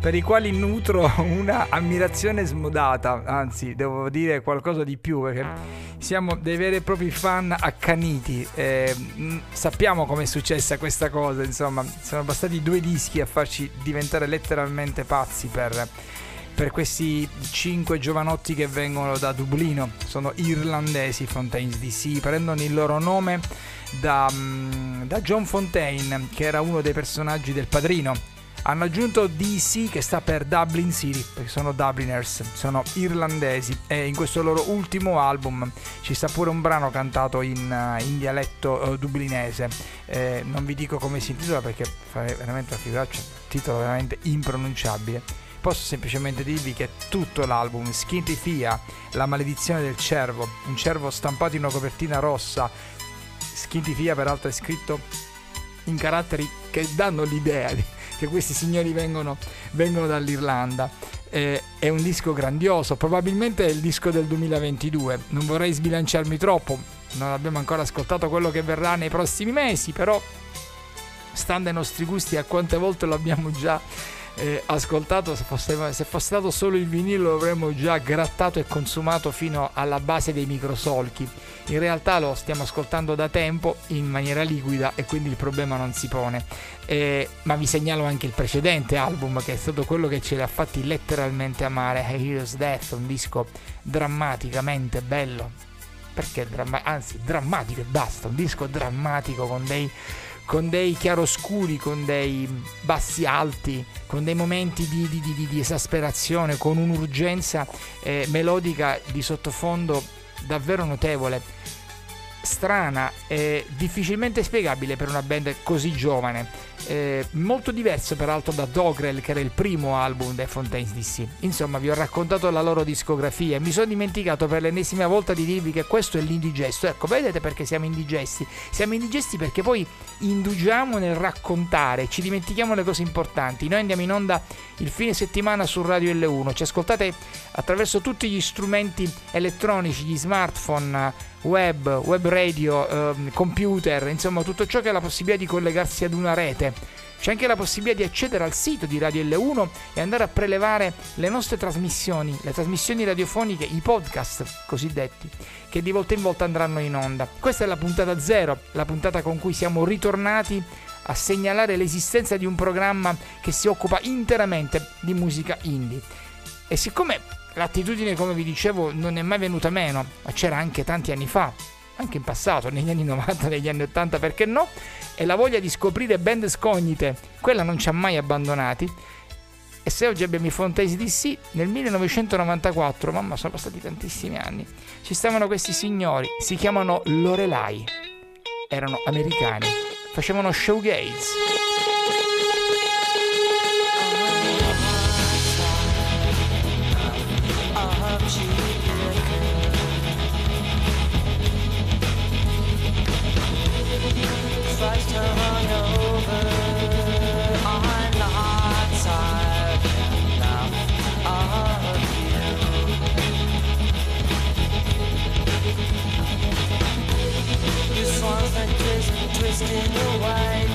per 0.00 0.12
i 0.16 0.22
quali 0.22 0.50
nutro 0.50 1.08
una 1.18 1.66
ammirazione 1.68 2.44
smodata, 2.44 3.22
anzi 3.24 3.76
devo 3.76 4.10
dire 4.10 4.40
qualcosa 4.42 4.82
di 4.82 4.96
più 4.96 5.22
perché 5.22 5.46
siamo 5.98 6.34
dei 6.34 6.56
veri 6.56 6.76
e 6.76 6.80
propri 6.80 7.12
fan 7.12 7.54
accaniti, 7.56 8.44
eh, 8.56 8.92
sappiamo 9.52 10.04
come 10.04 10.24
è 10.24 10.26
successa 10.26 10.78
questa 10.78 11.10
cosa, 11.10 11.44
insomma 11.44 11.84
sono 11.84 12.24
bastati 12.24 12.60
due 12.60 12.80
dischi 12.80 13.20
a 13.20 13.26
farci 13.26 13.70
diventare 13.84 14.26
letteralmente 14.26 15.04
pazzi 15.04 15.46
per 15.46 15.88
per 16.54 16.70
questi 16.70 17.28
cinque 17.50 17.98
giovanotti 17.98 18.54
che 18.54 18.66
vengono 18.66 19.16
da 19.18 19.32
Dublino, 19.32 19.90
sono 20.06 20.32
irlandesi 20.36 21.26
Fontaines 21.26 21.78
DC, 21.78 22.20
prendono 22.20 22.62
il 22.62 22.74
loro 22.74 22.98
nome 22.98 23.40
da, 24.00 24.28
mm, 24.30 25.02
da 25.02 25.20
John 25.20 25.44
Fontaine, 25.44 26.28
che 26.34 26.44
era 26.44 26.60
uno 26.60 26.80
dei 26.80 26.92
personaggi 26.92 27.52
del 27.52 27.66
padrino 27.66 28.14
Hanno 28.64 28.84
aggiunto 28.84 29.26
DC 29.26 29.90
che 29.90 30.00
sta 30.02 30.20
per 30.20 30.44
Dublin 30.44 30.92
City, 30.92 31.24
perché 31.34 31.48
sono 31.48 31.72
Dubliners, 31.72 32.44
sono 32.54 32.84
irlandesi 32.94 33.76
e 33.88 34.06
in 34.06 34.14
questo 34.14 34.40
loro 34.40 34.70
ultimo 34.70 35.18
album 35.18 35.68
ci 36.02 36.14
sta 36.14 36.28
pure 36.28 36.48
un 36.48 36.60
brano 36.60 36.88
cantato 36.90 37.40
in, 37.40 37.72
eh, 37.72 38.04
in 38.04 38.18
dialetto 38.18 38.90
uh, 38.90 38.96
dublinese. 38.96 39.68
Eh, 40.06 40.44
non 40.44 40.64
vi 40.64 40.76
dico 40.76 40.98
come 40.98 41.18
si 41.18 41.32
intitola 41.32 41.60
perché 41.60 41.84
fa 41.84 42.22
veramente 42.22 42.74
una 42.74 42.82
figuraccia, 42.82 43.20
titolo 43.48 43.78
veramente 43.78 44.18
impronunciabile. 44.22 45.41
Posso 45.62 45.84
semplicemente 45.84 46.42
dirvi 46.42 46.72
che 46.72 46.88
tutto 47.08 47.46
l'album, 47.46 47.92
Skinty 47.92 48.34
Fia, 48.34 48.80
La 49.12 49.26
maledizione 49.26 49.80
del 49.80 49.96
cervo, 49.96 50.48
un 50.66 50.76
cervo 50.76 51.08
stampato 51.08 51.54
in 51.54 51.62
una 51.62 51.72
copertina 51.72 52.18
rossa, 52.18 52.68
Skinty 53.38 53.94
Fia 53.94 54.16
peraltro 54.16 54.48
è 54.48 54.52
scritto 54.52 54.98
in 55.84 55.96
caratteri 55.96 56.48
che 56.68 56.84
danno 56.96 57.22
l'idea 57.22 57.70
che 58.18 58.26
questi 58.26 58.54
signori 58.54 58.92
vengono, 58.92 59.36
vengono 59.72 60.08
dall'Irlanda. 60.08 60.90
Eh, 61.30 61.62
è 61.78 61.88
un 61.88 62.02
disco 62.02 62.32
grandioso, 62.32 62.96
probabilmente 62.96 63.64
è 63.64 63.70
il 63.70 63.78
disco 63.78 64.10
del 64.10 64.24
2022. 64.24 65.20
Non 65.28 65.46
vorrei 65.46 65.72
sbilanciarmi 65.72 66.38
troppo, 66.38 66.76
non 67.12 67.30
abbiamo 67.30 67.58
ancora 67.58 67.82
ascoltato 67.82 68.28
quello 68.28 68.50
che 68.50 68.62
verrà 68.62 68.96
nei 68.96 69.10
prossimi 69.10 69.52
mesi, 69.52 69.92
però 69.92 70.20
stando 71.32 71.68
ai 71.68 71.74
nostri 71.74 72.04
gusti 72.04 72.36
a 72.36 72.42
quante 72.42 72.76
volte 72.76 73.06
lo 73.06 73.14
abbiamo 73.14 73.52
già 73.52 73.80
eh, 74.36 74.62
ascoltato, 74.66 75.34
se 75.34 75.44
fosse, 75.44 75.92
se 75.92 76.04
fosse, 76.04 76.26
stato 76.26 76.50
solo 76.50 76.76
il 76.76 76.86
vinile 76.86 77.18
lo 77.18 77.34
avremmo 77.34 77.74
già 77.74 77.98
grattato 77.98 78.58
e 78.58 78.66
consumato 78.66 79.30
fino 79.30 79.70
alla 79.74 80.00
base 80.00 80.32
dei 80.32 80.46
microsolchi. 80.46 81.28
In 81.66 81.78
realtà 81.78 82.18
lo 82.18 82.34
stiamo 82.34 82.62
ascoltando 82.62 83.14
da 83.14 83.28
tempo 83.28 83.76
in 83.88 84.08
maniera 84.08 84.42
liquida 84.42 84.92
e 84.94 85.04
quindi 85.04 85.28
il 85.28 85.36
problema 85.36 85.76
non 85.76 85.92
si 85.92 86.08
pone. 86.08 86.44
Eh, 86.86 87.28
ma 87.42 87.56
vi 87.56 87.66
segnalo 87.66 88.04
anche 88.04 88.26
il 88.26 88.32
precedente 88.32 88.96
album 88.96 89.42
che 89.42 89.52
è 89.52 89.56
stato 89.56 89.84
quello 89.84 90.08
che 90.08 90.20
ce 90.20 90.34
li 90.34 90.42
ha 90.42 90.46
fatti 90.46 90.84
letteralmente 90.84 91.64
amare, 91.64 92.04
A 92.04 92.10
Hero's 92.10 92.56
Death, 92.56 92.92
un 92.92 93.06
disco 93.06 93.46
drammaticamente 93.82 95.02
bello. 95.02 95.50
Perché 96.14 96.46
dramma- 96.48 96.82
anzi 96.82 97.20
drammatico 97.24 97.80
e 97.80 97.84
basta, 97.84 98.28
un 98.28 98.34
disco 98.34 98.66
drammatico 98.66 99.46
con 99.46 99.64
dei 99.64 99.90
con 100.44 100.68
dei 100.68 100.94
chiaroscuri, 100.94 101.76
con 101.76 102.04
dei 102.04 102.48
bassi 102.82 103.24
alti, 103.24 103.84
con 104.06 104.24
dei 104.24 104.34
momenti 104.34 104.86
di, 104.88 105.08
di, 105.08 105.20
di, 105.20 105.46
di 105.46 105.60
esasperazione, 105.60 106.56
con 106.56 106.76
un'urgenza 106.76 107.66
eh, 108.02 108.26
melodica 108.28 109.00
di 109.10 109.22
sottofondo 109.22 110.02
davvero 110.46 110.84
notevole 110.84 111.40
strana 112.42 113.10
e 113.28 113.64
difficilmente 113.76 114.42
spiegabile 114.42 114.96
per 114.96 115.08
una 115.08 115.22
band 115.22 115.54
così 115.62 115.92
giovane. 115.92 116.70
Eh, 116.86 117.26
molto 117.32 117.70
diverso 117.70 118.16
peraltro 118.16 118.52
da 118.52 118.64
Dogrel 118.64 119.20
che 119.20 119.30
era 119.30 119.40
il 119.40 119.50
primo 119.50 119.96
album 119.96 120.34
dei 120.34 120.46
Fontaines 120.46 120.92
DC. 120.92 121.26
Insomma, 121.40 121.78
vi 121.78 121.90
ho 121.90 121.94
raccontato 121.94 122.50
la 122.50 122.62
loro 122.62 122.84
discografia 122.84 123.56
e 123.56 123.60
mi 123.60 123.70
sono 123.70 123.86
dimenticato 123.86 124.46
per 124.46 124.62
l'ennesima 124.62 125.06
volta 125.06 125.32
di 125.32 125.44
dirvi 125.44 125.72
che 125.72 125.84
questo 125.84 126.18
è 126.18 126.20
l'indigesto. 126.20 126.86
Ecco, 126.86 127.06
vedete 127.06 127.40
perché 127.40 127.64
siamo 127.64 127.84
indigesti? 127.84 128.46
Siamo 128.70 128.94
indigesti 128.94 129.36
perché 129.36 129.62
poi 129.62 129.86
indugiamo 130.18 130.98
nel 130.98 131.14
raccontare, 131.14 132.08
ci 132.08 132.22
dimentichiamo 132.22 132.74
le 132.74 132.84
cose 132.84 133.02
importanti. 133.02 133.68
Noi 133.68 133.80
andiamo 133.80 134.02
in 134.02 134.12
onda 134.12 134.42
il 134.78 134.88
fine 134.88 135.14
settimana 135.14 135.66
su 135.66 135.82
Radio 135.82 136.12
L1, 136.12 136.54
ci 136.54 136.62
ascoltate 136.64 137.12
attraverso 137.52 138.00
tutti 138.00 138.28
gli 138.28 138.40
strumenti 138.40 139.10
elettronici, 139.30 140.04
gli 140.04 140.16
smartphone 140.16 141.30
web, 141.42 141.86
web 142.04 142.26
radio, 142.28 142.88
eh, 142.88 143.30
computer, 143.32 144.08
insomma 144.08 144.42
tutto 144.42 144.66
ciò 144.66 144.80
che 144.80 144.88
ha 144.88 144.92
la 144.92 145.00
possibilità 145.00 145.38
di 145.38 145.46
collegarsi 145.46 146.04
ad 146.04 146.12
una 146.12 146.34
rete. 146.34 147.00
C'è 147.22 147.30
anche 147.30 147.46
la 147.46 147.54
possibilità 147.54 147.98
di 147.98 148.04
accedere 148.04 148.42
al 148.42 148.52
sito 148.52 148.84
di 148.84 148.98
Radio 148.98 149.22
L1 149.22 149.68
e 149.94 150.00
andare 150.00 150.24
a 150.24 150.28
prelevare 150.28 150.92
le 151.14 151.28
nostre 151.28 151.56
trasmissioni, 151.56 152.36
le 152.42 152.52
trasmissioni 152.52 153.04
radiofoniche, 153.04 153.62
i 153.62 153.78
podcast 153.78 154.64
cosiddetti, 154.66 155.30
che 155.68 155.82
di 155.82 155.92
volta 155.92 156.14
in 156.14 156.22
volta 156.22 156.44
andranno 156.44 156.80
in 156.80 156.96
onda. 156.96 157.28
Questa 157.38 157.62
è 157.62 157.68
la 157.68 157.76
puntata 157.76 158.18
zero, 158.18 158.58
la 158.72 158.84
puntata 158.84 159.22
con 159.22 159.38
cui 159.38 159.52
siamo 159.52 159.84
ritornati 159.84 160.60
a 161.04 161.14
segnalare 161.14 161.76
l'esistenza 161.76 162.36
di 162.36 162.44
un 162.44 162.56
programma 162.56 163.16
che 163.40 163.52
si 163.52 163.68
occupa 163.68 164.00
interamente 164.02 164.88
di 164.98 165.14
musica 165.14 165.56
indie. 165.62 166.00
E 166.66 166.76
siccome 166.76 167.20
L'attitudine, 167.54 168.14
come 168.14 168.32
vi 168.32 168.44
dicevo, 168.44 168.92
non 168.92 169.18
è 169.18 169.22
mai 169.22 169.38
venuta 169.38 169.68
meno, 169.70 170.04
ma 170.22 170.32
c'era 170.32 170.56
anche 170.56 170.84
tanti 170.84 171.12
anni 171.12 171.26
fa, 171.26 171.52
anche 171.96 172.16
in 172.16 172.22
passato, 172.22 172.70
negli 172.70 172.88
anni 172.88 173.04
90, 173.04 173.48
negli 173.48 173.68
anni 173.68 173.82
80, 173.82 174.18
perché 174.18 174.46
no? 174.46 174.68
E 175.14 175.26
la 175.26 175.34
voglia 175.34 175.58
di 175.58 175.68
scoprire 175.68 176.18
band 176.18 176.48
scognite, 176.48 177.16
quella 177.40 177.62
non 177.62 177.78
ci 177.78 177.88
ha 177.88 177.92
mai 177.92 178.16
abbandonati. 178.16 178.90
E 179.84 179.90
se 179.90 180.06
oggi 180.06 180.22
abbiamo 180.22 180.46
i 180.46 180.50
Fontaine 180.50 180.94
DC, 180.96 181.36
nel 181.52 181.66
1994, 181.68 183.12
mamma 183.12 183.36
sono 183.36 183.52
passati 183.52 183.80
tantissimi 183.80 184.38
anni, 184.38 184.64
ci 185.02 185.12
stavano 185.12 185.46
questi 185.48 185.72
signori, 185.72 186.28
si 186.40 186.54
chiamano 186.54 187.02
Lorelai, 187.06 187.84
erano 188.68 188.98
americani, 189.04 189.66
facevano 190.12 190.52
showgaze. 190.52 191.71
wasting 219.62 219.96
away. 220.20 220.71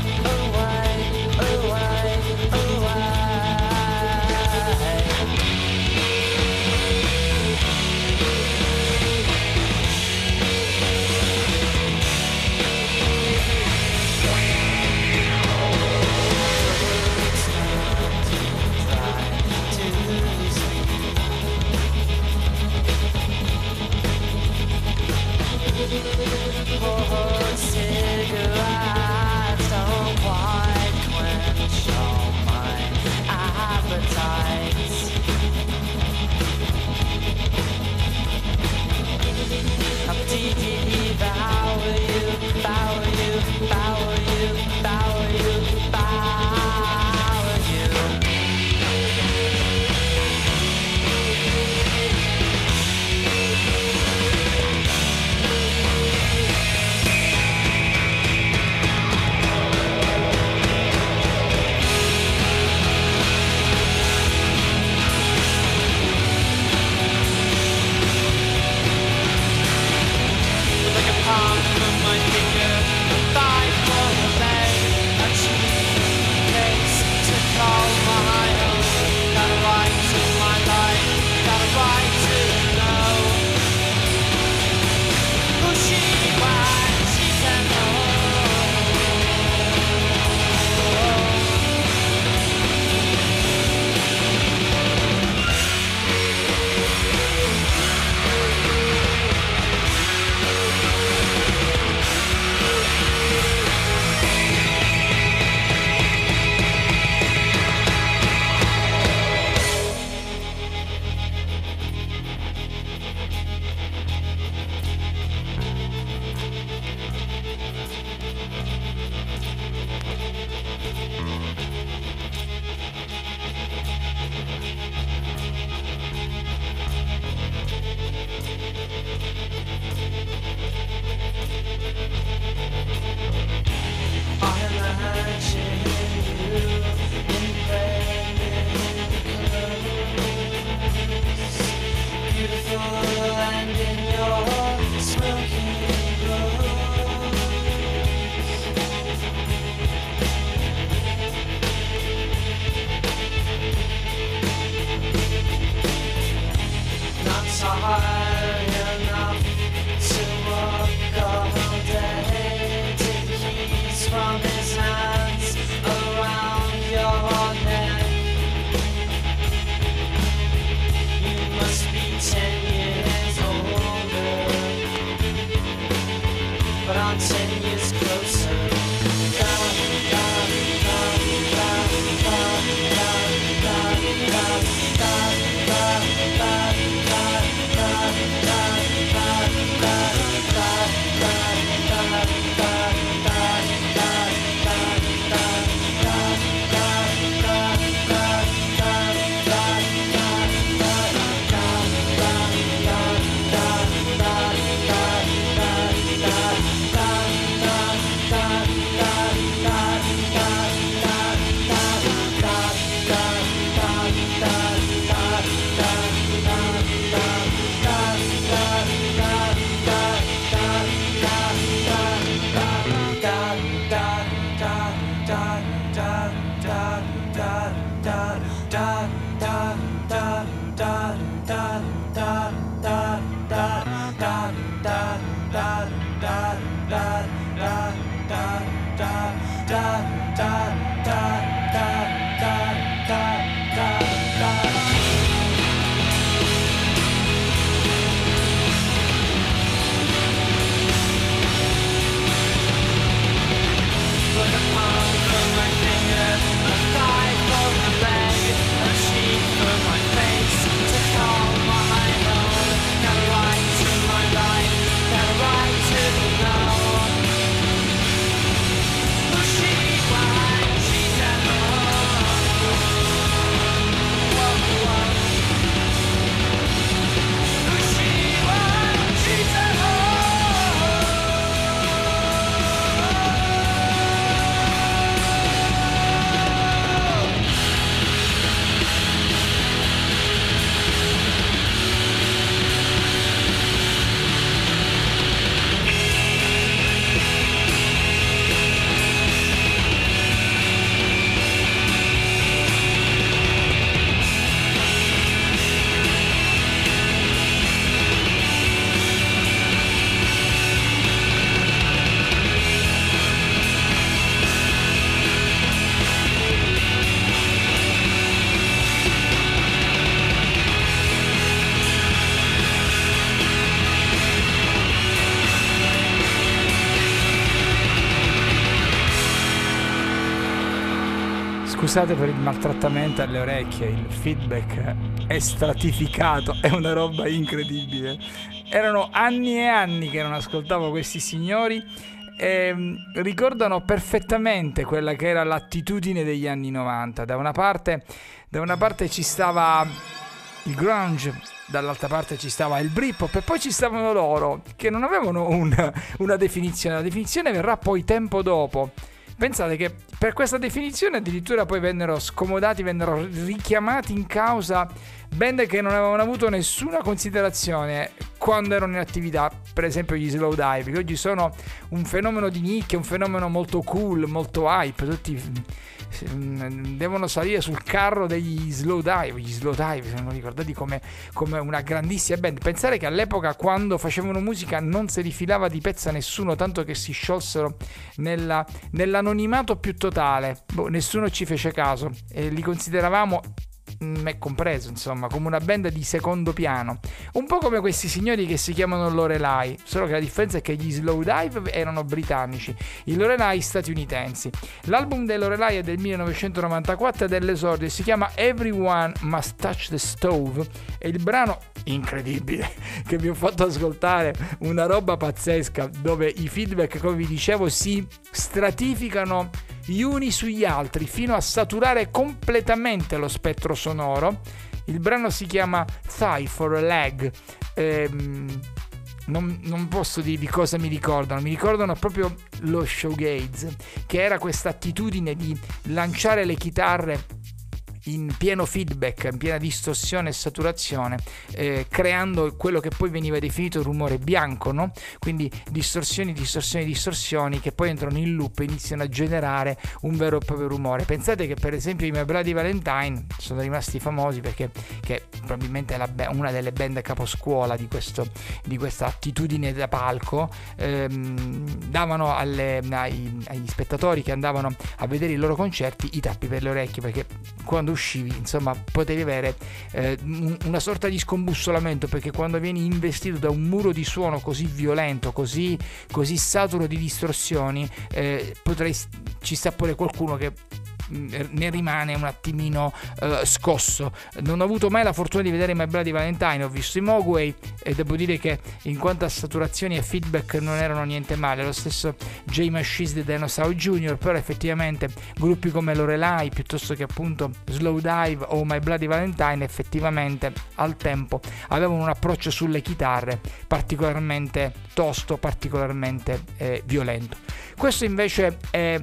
Scusate 331.97 332.13
per 332.13 332.29
il 332.29 332.35
maltrattamento 332.35 333.23
alle 333.23 333.39
orecchie, 333.39 333.87
il 333.87 334.05
feedback 334.07 335.25
è 335.25 335.39
stratificato, 335.39 336.55
è 336.61 336.69
una 336.69 336.93
roba 336.93 337.27
incredibile. 337.27 338.19
Erano 338.69 339.09
anni 339.11 339.57
e 339.57 339.65
anni 339.65 340.11
che 340.11 340.21
non 340.21 340.31
ascoltavo 340.33 340.91
questi 340.91 341.19
signori 341.19 341.83
e 342.37 342.71
mm, 342.71 342.95
ricordano 343.15 343.81
perfettamente 343.81 344.85
quella 344.85 345.13
che 345.13 345.27
era 345.27 345.43
l'attitudine 345.43 346.23
degli 346.23 346.47
anni 346.47 346.69
90. 346.69 347.25
Da 347.25 347.35
una 347.35 347.51
parte, 347.51 348.03
da 348.47 348.61
una 348.61 348.77
parte 348.77 349.09
ci 349.09 349.23
stava 349.23 349.83
il 350.65 350.75
grunge, 350.75 351.33
dall'altra 351.65 352.07
parte 352.07 352.37
ci 352.37 352.51
stava 352.51 352.77
il 352.77 352.89
Britpop 352.89 353.33
e 353.33 353.41
poi 353.41 353.59
ci 353.59 353.71
stavano 353.71 354.13
loro 354.13 354.61
che 354.75 354.91
non 354.91 355.01
avevano 355.01 355.49
un, 355.49 355.91
una 356.19 356.35
definizione. 356.35 356.97
La 356.97 357.01
definizione 357.01 357.51
verrà 357.51 357.75
poi 357.75 358.03
tempo 358.03 358.43
dopo. 358.43 358.91
Pensate 359.37 359.77
che 359.77 359.93
per 360.17 360.33
questa 360.33 360.57
definizione 360.57 361.17
addirittura 361.17 361.67
poi 361.67 361.79
vennero 361.79 362.17
scomodati, 362.17 362.81
vennero 362.81 363.23
richiamati 363.23 364.11
in 364.11 364.25
causa 364.25 364.89
band 365.35 365.67
che 365.67 365.79
non 365.79 365.91
avevano 365.91 366.23
avuto 366.23 366.49
nessuna 366.49 367.03
considerazione 367.03 368.13
quando 368.39 368.73
erano 368.73 368.93
in 368.93 368.99
attività, 368.99 369.51
per 369.73 369.83
esempio 369.83 370.15
gli 370.15 370.27
slow 370.27 370.55
dive, 370.55 370.91
che 370.91 370.97
oggi 370.97 371.15
sono 371.15 371.53
un 371.89 372.03
fenomeno 372.05 372.49
di 372.49 372.61
nicchia, 372.61 372.97
un 372.97 373.03
fenomeno 373.03 373.47
molto 373.47 373.83
cool, 373.83 374.27
molto 374.27 374.65
hype, 374.65 375.05
tutti 375.05 375.39
devono 376.95 377.27
salire 377.27 377.61
sul 377.61 377.83
carro 377.83 378.27
degli 378.27 378.71
slow 378.71 379.01
dive, 379.01 379.39
gli 379.39 379.51
slow 379.51 379.73
dive 379.73 380.15
sono 380.15 380.31
ricordati 380.31 380.73
come, 380.73 381.01
come 381.33 381.59
una 381.59 381.81
grandissima 381.81 382.37
band. 382.37 382.59
Pensare 382.61 382.97
che 382.97 383.05
all'epoca 383.05 383.55
quando 383.55 383.97
facevano 383.97 384.39
musica 384.39 384.79
non 384.79 385.07
si 385.09 385.21
rifilava 385.21 385.67
di 385.67 385.81
pezza 385.81 386.11
nessuno, 386.11 386.55
tanto 386.55 386.83
che 386.83 386.95
si 386.95 387.11
sciolsero 387.11 387.77
nella, 388.17 388.65
nell'anonimato 388.91 389.77
più 389.77 389.95
totale, 389.95 390.63
boh, 390.73 390.87
nessuno 390.87 391.29
ci 391.29 391.45
fece 391.45 391.71
caso 391.71 392.11
e 392.29 392.49
li 392.49 392.61
consideravamo 392.61 393.41
me 393.99 394.37
compreso, 394.37 394.89
insomma, 394.89 395.27
come 395.27 395.47
una 395.47 395.59
band 395.59 395.89
di 395.89 396.03
secondo 396.03 396.53
piano. 396.53 396.99
Un 397.33 397.45
po' 397.45 397.57
come 397.57 397.79
questi 397.79 398.07
signori 398.07 398.45
che 398.45 398.57
si 398.57 398.73
chiamano 398.73 399.09
Lorelai, 399.09 399.77
solo 399.83 400.05
che 400.05 400.11
la 400.13 400.19
differenza 400.19 400.57
è 400.57 400.61
che 400.61 400.75
gli 400.75 400.91
Slow 400.91 401.23
Dive 401.23 401.71
erano 401.71 402.03
britannici, 402.03 402.75
i 403.05 403.15
Lorelai 403.15 403.61
statunitensi. 403.61 404.49
L'album 404.83 405.25
dei 405.25 405.37
Lorelai 405.37 405.77
è 405.77 405.81
del 405.81 405.99
1994 405.99 407.25
ed 407.25 407.33
è 407.33 407.39
l'esordio, 407.39 407.89
si 407.89 408.03
chiama 408.03 408.31
Everyone 408.35 409.13
Must 409.21 409.55
Touch 409.59 409.87
the 409.89 409.97
Stove 409.97 410.67
e 410.99 411.09
il 411.09 411.21
brano 411.21 411.59
incredibile 411.85 412.69
che 413.07 413.17
vi 413.17 413.29
ho 413.29 413.33
fatto 413.33 413.63
ascoltare, 413.63 414.33
una 414.59 414.85
roba 414.85 415.17
pazzesca 415.17 415.89
dove 416.01 416.27
i 416.27 416.47
feedback, 416.47 416.99
come 416.99 417.15
vi 417.15 417.27
dicevo, 417.27 417.69
si 417.69 418.05
stratificano 418.29 419.49
gli 419.87 420.01
uni 420.01 420.31
sugli 420.31 420.65
altri 420.65 421.05
fino 421.05 421.33
a 421.33 421.41
saturare 421.41 422.11
completamente 422.11 423.17
lo 423.17 423.27
spettro 423.27 423.73
sonoro. 423.73 424.41
Il 424.85 424.99
brano 424.99 425.29
si 425.29 425.45
chiama 425.45 425.85
Thigh 426.17 426.47
for 426.47 426.75
a 426.75 426.81
Leg. 426.81 427.31
Ehm, 427.73 428.59
non, 429.27 429.59
non, 429.63 429.87
posso 429.87 430.21
dirvi 430.21 430.47
cosa 430.47 430.77
mi 430.77 430.87
ricordano, 430.87 431.41
mi 431.41 431.49
ricordano 431.49 431.93
proprio 431.95 432.33
lo 432.61 432.85
showgaze, 432.85 433.75
che 434.05 434.21
era 434.21 434.39
questa 434.39 434.69
attitudine 434.69 435.35
di 435.35 435.57
lanciare 435.83 436.45
le 436.45 436.55
chitarre 436.55 437.25
in 438.07 438.33
pieno 438.37 438.65
feedback, 438.65 439.29
in 439.31 439.37
piena 439.37 439.57
distorsione 439.57 440.29
e 440.29 440.33
saturazione, 440.33 441.17
eh, 441.51 441.85
creando 441.89 442.55
quello 442.55 442.79
che 442.79 442.89
poi 442.95 443.09
veniva 443.09 443.39
definito 443.39 443.81
rumore 443.81 444.17
bianco, 444.17 444.71
no? 444.71 444.91
quindi 445.19 445.51
distorsioni, 445.69 446.33
distorsioni, 446.33 446.85
distorsioni 446.85 447.59
che 447.59 447.71
poi 447.71 447.89
entrano 447.89 448.17
in 448.17 448.35
loop 448.35 448.59
e 448.59 448.63
iniziano 448.65 449.03
a 449.03 449.09
generare 449.09 449.77
un 450.01 450.15
vero 450.15 450.37
e 450.37 450.45
proprio 450.45 450.67
rumore. 450.67 451.03
Pensate 451.03 451.47
che 451.47 451.55
per 451.55 451.73
esempio 451.73 452.07
i 452.07 452.11
My 452.11 452.23
Bloody 452.23 452.53
Valentine 452.53 453.25
sono 453.37 453.61
rimasti 453.61 453.99
famosi 453.99 454.41
perché 454.41 454.71
probabilmente 455.39 455.95
è 455.95 456.07
be- 456.07 456.27
una 456.31 456.51
delle 456.51 456.71
band 456.71 457.01
caposcuola 457.01 457.75
di, 457.75 457.87
questo, 457.87 458.27
di 458.63 458.77
questa 458.77 459.07
attitudine 459.07 459.73
da 459.73 459.87
palco, 459.87 460.49
ehm, 460.75 461.87
davano 461.87 462.35
alle, 462.35 462.81
ai, 462.89 463.37
agli 463.47 463.67
spettatori 463.67 464.23
che 464.23 464.31
andavano 464.31 464.73
a 464.97 465.07
vedere 465.07 465.33
i 465.33 465.35
loro 465.35 465.55
concerti 465.55 466.09
i 466.13 466.19
tappi 466.19 466.47
per 466.47 466.63
le 466.63 466.69
orecchie 466.69 467.01
perché 467.01 467.25
quando 467.63 467.91
uscivi, 467.97 468.33
insomma, 468.37 468.75
potevi 468.91 469.21
avere 469.21 469.55
eh, 469.91 470.17
una 470.65 470.79
sorta 470.79 471.07
di 471.09 471.17
scombussolamento 471.17 472.07
perché 472.07 472.31
quando 472.31 472.59
vieni 472.59 472.85
investito 472.85 473.37
da 473.39 473.49
un 473.49 473.61
muro 473.61 473.91
di 473.91 474.03
suono 474.03 474.39
così 474.39 474.65
violento, 474.65 475.31
così, 475.31 475.77
così 476.11 476.37
saturo 476.37 476.85
di 476.85 476.97
distorsioni, 476.97 477.89
eh, 478.11 478.55
potrei, 478.61 478.95
ci 479.41 479.55
sta 479.55 479.71
pure 479.71 479.95
qualcuno 479.95 480.37
che 480.37 480.53
ne 481.09 481.69
rimane 481.69 482.13
un 482.15 482.23
attimino 482.23 482.93
uh, 483.21 483.45
scosso. 483.45 484.11
Non 484.41 484.61
ho 484.61 484.63
avuto 484.63 484.89
mai 484.89 485.03
la 485.03 485.13
fortuna 485.13 485.43
di 485.43 485.51
vedere 485.51 485.73
My 485.73 485.87
Bloody 485.87 486.11
Valentine, 486.11 486.63
ho 486.63 486.69
visto 486.69 486.97
i 486.97 487.01
Mogway 487.01 487.53
e 487.81 487.93
devo 487.93 488.15
dire 488.15 488.37
che 488.37 488.59
in 488.83 488.97
quanto 488.97 489.25
a 489.25 489.29
saturazioni 489.29 489.97
e 489.97 490.01
feedback 490.01 490.55
non 490.55 490.75
erano 490.75 491.03
niente 491.03 491.35
male. 491.35 491.63
Lo 491.63 491.71
stesso 491.71 492.15
J 492.45 492.69
Machines 492.69 493.13
di 493.13 493.23
Dinosaur 493.23 493.73
Jr., 493.73 494.17
però 494.17 494.37
effettivamente 494.37 495.09
gruppi 495.35 495.69
come 495.69 495.95
Lorelai 495.95 496.49
piuttosto 496.49 496.93
che 496.93 497.03
appunto 497.03 497.51
Slow 497.65 497.99
Dive 497.99 498.45
o 498.49 498.63
My 498.65 498.79
Bloody 498.79 499.07
Valentine 499.07 499.63
effettivamente 499.63 500.51
al 500.75 500.95
tempo 500.97 501.39
avevano 501.69 502.01
un 502.01 502.09
approccio 502.09 502.51
sulle 502.51 502.81
chitarre 502.81 503.39
particolarmente 503.67 504.73
tosto, 504.93 505.37
particolarmente 505.37 506.43
eh, 506.57 506.83
violento. 506.85 507.37
Questo 507.75 508.05
invece 508.05 508.57
è 508.69 509.01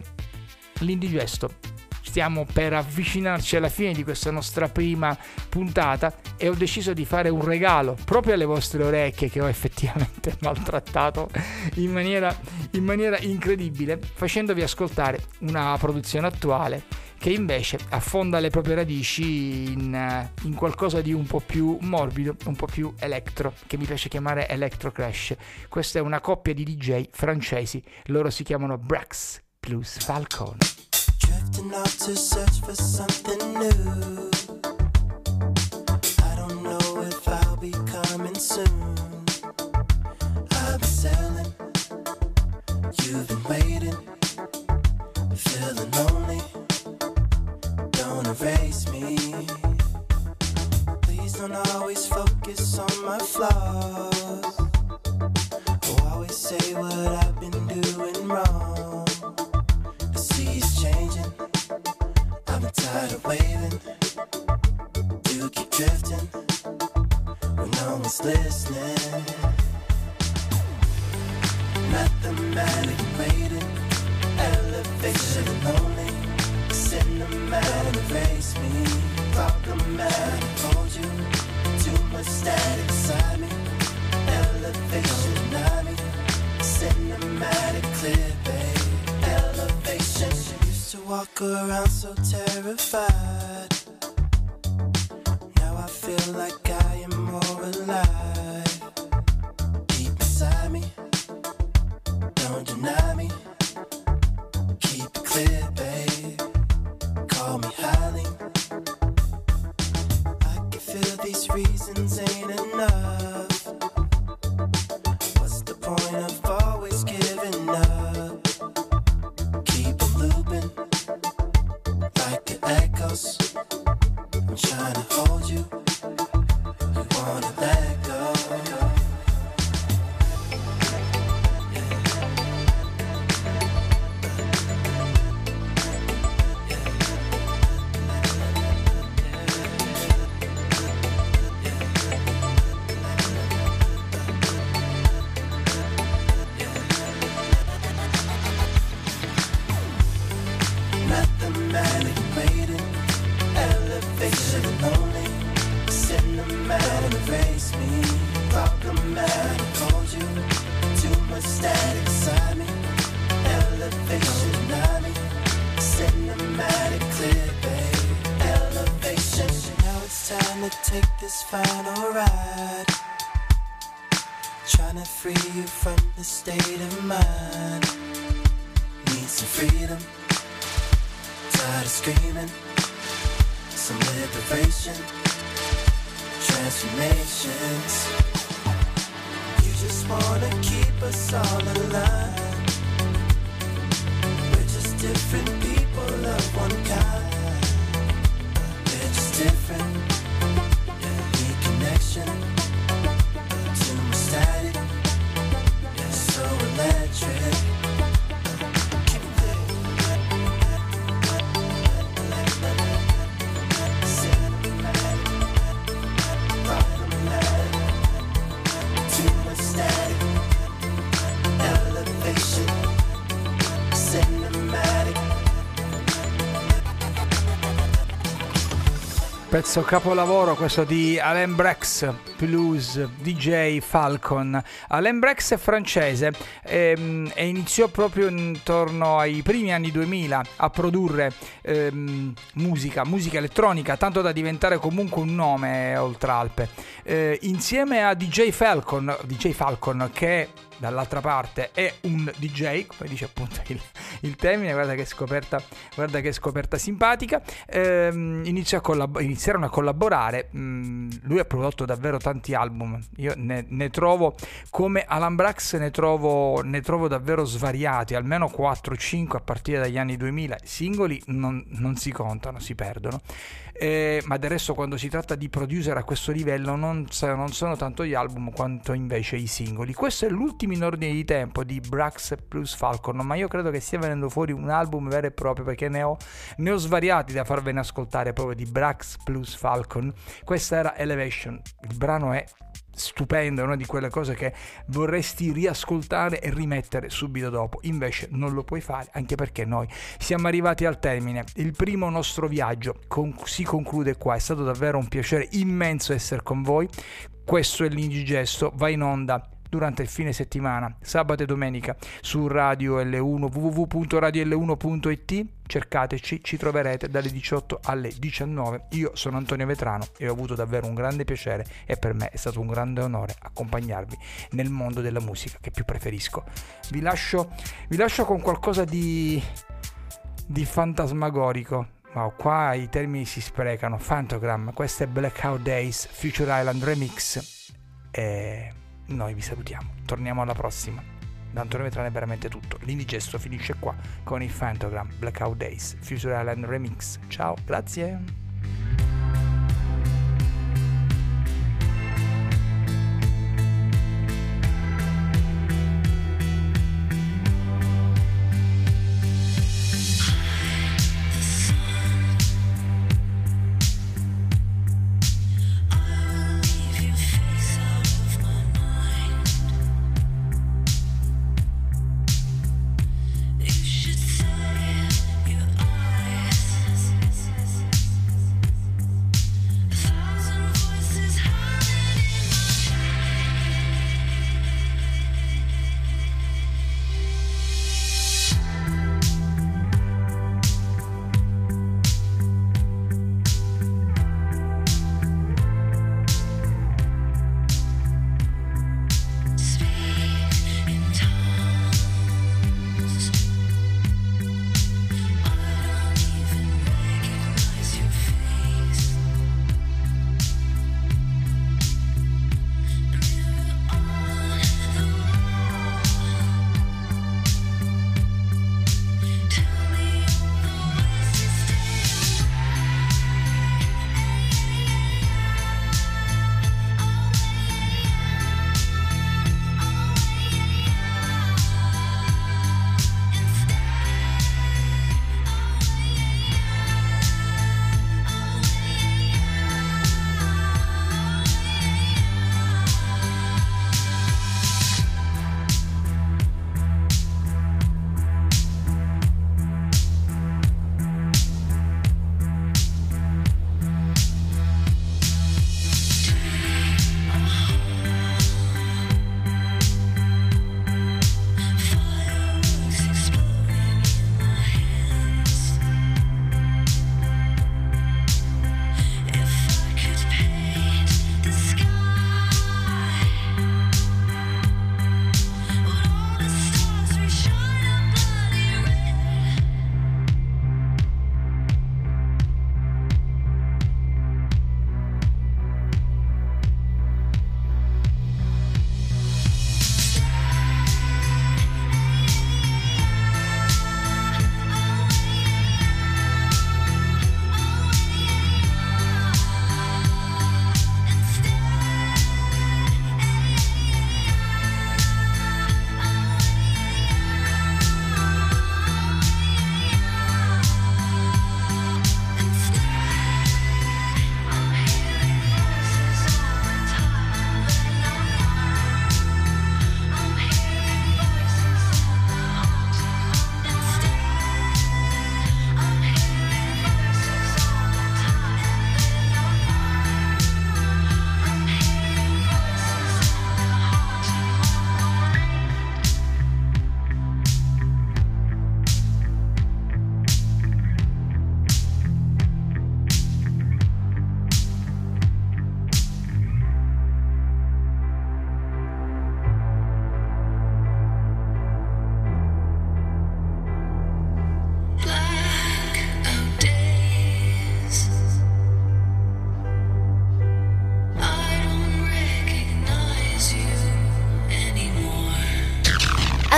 l'indigesto 0.80 1.73
stiamo 2.14 2.46
per 2.46 2.72
avvicinarci 2.72 3.56
alla 3.56 3.68
fine 3.68 3.92
di 3.92 4.04
questa 4.04 4.30
nostra 4.30 4.68
prima 4.68 5.18
puntata 5.48 6.14
e 6.36 6.48
ho 6.48 6.54
deciso 6.54 6.92
di 6.92 7.04
fare 7.04 7.28
un 7.28 7.44
regalo 7.44 7.96
proprio 8.04 8.34
alle 8.34 8.44
vostre 8.44 8.84
orecchie 8.84 9.28
che 9.28 9.40
ho 9.40 9.48
effettivamente 9.48 10.36
maltrattato 10.42 11.28
in 11.74 11.90
maniera, 11.90 12.32
in 12.74 12.84
maniera 12.84 13.18
incredibile 13.18 13.98
facendovi 13.98 14.62
ascoltare 14.62 15.24
una 15.40 15.76
produzione 15.76 16.28
attuale 16.28 16.84
che 17.18 17.30
invece 17.30 17.80
affonda 17.88 18.38
le 18.38 18.50
proprie 18.50 18.76
radici 18.76 19.72
in, 19.72 20.28
in 20.42 20.54
qualcosa 20.54 21.00
di 21.00 21.12
un 21.12 21.26
po' 21.26 21.40
più 21.40 21.78
morbido, 21.80 22.36
un 22.44 22.54
po' 22.54 22.66
più 22.66 22.94
elettro, 23.00 23.54
che 23.66 23.76
mi 23.76 23.86
piace 23.86 24.08
chiamare 24.08 24.48
Electro 24.48 24.92
Crash. 24.92 25.34
Questa 25.68 25.98
è 25.98 26.02
una 26.02 26.20
coppia 26.20 26.54
di 26.54 26.62
DJ 26.62 27.08
francesi, 27.10 27.82
loro 28.04 28.30
si 28.30 28.44
chiamano 28.44 28.78
Brax 28.78 29.40
plus 29.58 29.98
Falcon. 29.98 30.58
Drifting 31.26 31.74
off 31.74 31.98
to 31.98 32.16
search 32.16 32.60
for 32.60 32.74
something 32.74 33.38
new. 33.54 34.30
I 36.22 36.34
don't 36.36 36.62
know 36.62 37.02
if 37.02 37.28
I'll 37.28 37.56
be 37.56 37.70
coming 37.70 38.34
soon. 38.34 38.94
I'll 40.52 40.78
be 40.78 40.86
sailing. 40.86 41.54
You've 43.02 43.28
been 43.28 43.44
waiting, 43.44 43.96
feeling 45.34 45.90
lonely. 45.92 46.40
Don't 47.92 48.26
erase 48.26 48.88
me. 48.90 49.16
Please 51.02 51.34
don't 51.34 51.54
always 51.74 52.06
focus 52.06 52.78
on 52.78 53.04
my 53.04 53.18
flaws. 53.18 54.60
Or 55.90 56.08
always 56.10 56.36
say 56.36 56.74
what 56.74 56.92
I've 56.92 57.40
been 57.40 57.66
doing 57.68 58.28
wrong. 58.28 59.03
Been 61.44 62.70
tired 62.72 63.12
of 63.12 63.24
waiting. 63.26 63.80
You 65.30 65.50
keep 65.50 65.70
drifting. 65.70 66.26
When 67.56 67.70
no 67.70 67.92
one's 67.96 68.24
listening. 68.24 69.24
Elevation 74.36 75.46
lonely, 75.64 76.10
cinematic 76.70 78.10
erase 78.10 78.54
me, 78.58 78.84
problematic 79.32 80.44
hold 80.60 80.92
you, 80.96 81.10
too 81.82 82.02
much 82.12 82.26
static 82.26 82.88
inside 82.88 83.40
me, 83.40 83.48
elevation 84.28 85.34
cinematic 86.60 87.84
clear, 87.98 88.33
to 90.94 91.00
walk 91.08 91.42
around 91.42 91.88
so 91.88 92.14
terrified. 92.14 93.72
Now 95.56 95.76
I 95.76 95.88
feel 95.88 96.34
like 96.34 96.70
I 96.70 97.06
am 97.06 97.24
more 97.24 97.62
alive, 97.62 98.80
deep 99.88 100.10
inside 100.20 100.70
me. 100.70 100.82
Pezzo 229.54 229.82
capolavoro 229.82 230.56
questo 230.56 230.82
di 230.82 231.16
Alain 231.16 231.54
Brex, 231.54 232.08
blues, 232.44 233.02
DJ 233.20 233.80
Falcon. 233.80 234.62
Alain 234.88 235.18
Brex 235.18 235.54
è 235.54 235.56
francese 235.56 236.32
ehm, 236.64 237.32
e 237.34 237.46
iniziò 237.46 237.88
proprio 237.88 238.28
intorno 238.28 239.18
ai 239.18 239.40
primi 239.42 239.72
anni 239.72 239.90
2000 239.90 240.42
a 240.56 240.70
produrre 240.70 241.32
ehm, 241.62 242.34
musica, 242.54 243.04
musica 243.04 243.38
elettronica, 243.38 243.96
tanto 243.96 244.20
da 244.20 244.32
diventare 244.32 244.78
comunque 244.78 245.22
un 245.22 245.34
nome 245.34 245.96
oltre 245.96 246.30
Alpe. 246.30 246.68
Eh, 247.02 247.38
insieme 247.42 248.04
a 248.04 248.14
DJ 248.14 248.50
Falcon, 248.50 249.16
DJ 249.24 249.52
Falcon 249.52 250.10
che 250.12 250.48
dall'altra 250.76 251.20
parte 251.20 251.70
è 251.72 251.92
un 252.02 252.30
DJ, 252.36 252.86
come 252.86 253.08
dice 253.08 253.24
appunto 253.26 253.60
il, 253.68 253.80
il 254.20 254.36
termine, 254.36 254.72
guarda 254.72 254.94
che 254.94 255.04
scoperta, 255.04 255.62
guarda 255.94 256.20
che 256.20 256.32
scoperta 256.32 256.76
simpatica, 256.76 257.40
ehm, 257.66 258.42
iniziò 258.44 258.78
a 258.78 258.80
collab- 258.80 259.20
iniziarono 259.20 259.66
a 259.66 259.70
collaborare, 259.70 260.50
mm, 260.54 261.10
lui 261.22 261.38
ha 261.38 261.44
prodotto 261.44 261.84
davvero 261.84 262.18
tanti 262.18 262.33
album, 262.54 262.98
io 263.16 263.34
ne, 263.36 263.64
ne 263.68 263.90
trovo 263.90 264.34
come 264.70 265.04
Alan 265.06 265.34
Brax 265.34 265.78
ne 265.78 265.90
trovo, 265.90 266.62
ne 266.62 266.80
trovo 266.80 267.08
davvero 267.08 267.44
svariati, 267.44 268.14
almeno 268.14 268.50
4-5 268.54 269.36
a 269.36 269.40
partire 269.40 269.78
dagli 269.78 269.98
anni 269.98 270.16
2000, 270.16 270.58
singoli 270.62 271.22
non, 271.26 271.64
non 271.68 271.96
si 271.96 272.10
contano, 272.10 272.58
si 272.58 272.74
perdono. 272.74 273.20
Eh, 273.76 274.22
ma 274.26 274.36
del 274.36 274.50
resto 274.50 274.72
quando 274.72 274.96
si 274.96 275.08
tratta 275.08 275.34
di 275.34 275.48
producer 275.48 275.96
a 275.96 276.04
questo 276.04 276.30
livello 276.30 276.76
non, 276.76 277.06
non 277.20 277.52
sono 277.52 277.74
tanto 277.74 278.04
gli 278.04 278.14
album 278.14 278.52
quanto 278.52 278.92
invece 278.92 279.36
i 279.36 279.48
singoli. 279.48 279.92
Questo 279.92 280.26
è 280.26 280.28
l'ultimo 280.28 280.74
in 280.74 280.84
ordine 280.84 281.12
di 281.12 281.24
tempo 281.24 281.64
di 281.64 281.80
Brax 281.80 282.36
plus 282.46 282.74
Falcon, 282.76 283.16
ma 283.16 283.34
io 283.34 283.48
credo 283.48 283.70
che 283.70 283.80
stia 283.80 283.98
venendo 283.98 284.28
fuori 284.28 284.52
un 284.52 284.70
album 284.70 285.08
vero 285.08 285.26
e 285.26 285.32
proprio 285.32 285.64
perché 285.64 285.88
ne 285.88 286.04
ho, 286.04 286.16
ne 286.58 286.70
ho 286.70 286.76
svariati 286.76 287.32
da 287.32 287.44
farvene 287.44 287.80
ascoltare 287.80 288.32
proprio 288.32 288.54
di 288.54 288.64
Brax 288.64 289.16
plus 289.24 289.56
Falcon. 289.56 290.12
Questa 290.44 290.76
era 290.76 290.96
Elevation, 290.96 291.60
il 291.88 291.96
brano 291.96 292.32
è 292.32 292.44
stupendo, 292.94 293.62
è 293.62 293.64
una 293.64 293.76
di 293.76 293.86
quelle 293.86 294.10
cose 294.10 294.34
che 294.34 294.52
vorresti 294.86 295.52
riascoltare 295.52 296.40
e 296.40 296.50
rimettere 296.50 297.10
subito 297.10 297.50
dopo. 297.50 297.78
Invece 297.82 298.28
non 298.30 298.52
lo 298.52 298.64
puoi 298.64 298.80
fare, 298.80 299.08
anche 299.12 299.34
perché 299.34 299.64
noi 299.64 299.88
siamo 300.18 300.48
arrivati 300.48 300.84
al 300.84 300.98
termine. 300.98 301.44
Il 301.56 301.72
primo 301.72 302.08
nostro 302.10 302.48
viaggio 302.48 302.96
con- 303.06 303.34
si 303.44 303.64
conclude 303.64 304.16
qua. 304.16 304.34
È 304.34 304.38
stato 304.38 304.64
davvero 304.64 304.98
un 304.98 305.08
piacere 305.08 305.48
immenso 305.52 306.12
essere 306.12 306.42
con 306.42 306.62
voi. 306.62 306.88
Questo 307.44 307.84
è 307.84 307.88
l'Indigesto, 307.88 308.72
va 308.74 308.88
in 308.88 309.02
onda 309.02 309.53
durante 309.74 310.02
il 310.02 310.08
fine 310.08 310.32
settimana, 310.32 310.94
sabato 311.00 311.42
e 311.42 311.46
domenica 311.46 311.96
su 312.20 312.46
Radio 312.46 313.02
L1 313.02 313.50
www.radiol1.it 313.52 315.46
cercateci, 315.66 316.44
ci 316.44 316.56
troverete 316.56 317.08
dalle 317.08 317.28
18 317.28 317.80
alle 317.82 318.12
19. 318.16 318.84
Io 318.90 319.10
sono 319.14 319.36
Antonio 319.36 319.66
Vetrano 319.66 320.06
e 320.16 320.28
ho 320.28 320.32
avuto 320.32 320.54
davvero 320.54 320.86
un 320.86 320.94
grande 320.94 321.24
piacere 321.24 321.66
e 321.86 321.96
per 321.96 322.14
me 322.14 322.28
è 322.28 322.36
stato 322.36 322.60
un 322.60 322.68
grande 322.68 323.00
onore 323.00 323.34
accompagnarvi 323.36 324.16
nel 324.50 324.70
mondo 324.70 325.00
della 325.00 325.18
musica 325.18 325.58
che 325.60 325.72
più 325.72 325.84
preferisco. 325.84 326.44
Vi 326.90 327.00
lascio, 327.00 327.50
vi 327.88 327.96
lascio 327.96 328.24
con 328.24 328.40
qualcosa 328.40 328.84
di, 328.84 329.42
di 330.46 330.64
fantasmagorico. 330.64 331.88
Wow, 332.14 332.34
qua 332.36 332.74
i 332.74 332.88
termini 332.88 333.24
si 333.24 333.40
sprecano. 333.40 333.98
Fantogram, 333.98 334.72
questo 334.72 335.02
è 335.02 335.08
Blackout 335.08 335.62
Days 335.62 336.06
Future 336.06 336.60
Island 336.60 336.84
Remix. 336.84 337.72
E 338.12 338.82
noi 339.06 339.34
vi 339.34 339.40
salutiamo. 339.40 339.90
Torniamo 340.04 340.42
alla 340.42 340.54
prossima. 340.54 341.02
Da 341.50 341.60
Antonio 341.60 341.86
Vetrano 341.86 342.08
è 342.08 342.10
veramente 342.10 342.48
tutto. 342.48 342.78
L'indigesto 342.82 343.38
finisce 343.38 343.76
qua 343.78 343.94
con 344.24 344.42
il 344.42 344.50
Fantogram 344.50 345.08
Blackout 345.18 345.56
Days 345.56 345.96
Future 346.00 346.38
Island 346.38 346.64
Remix. 346.64 347.18
Ciao, 347.28 347.54
grazie. 347.64 348.43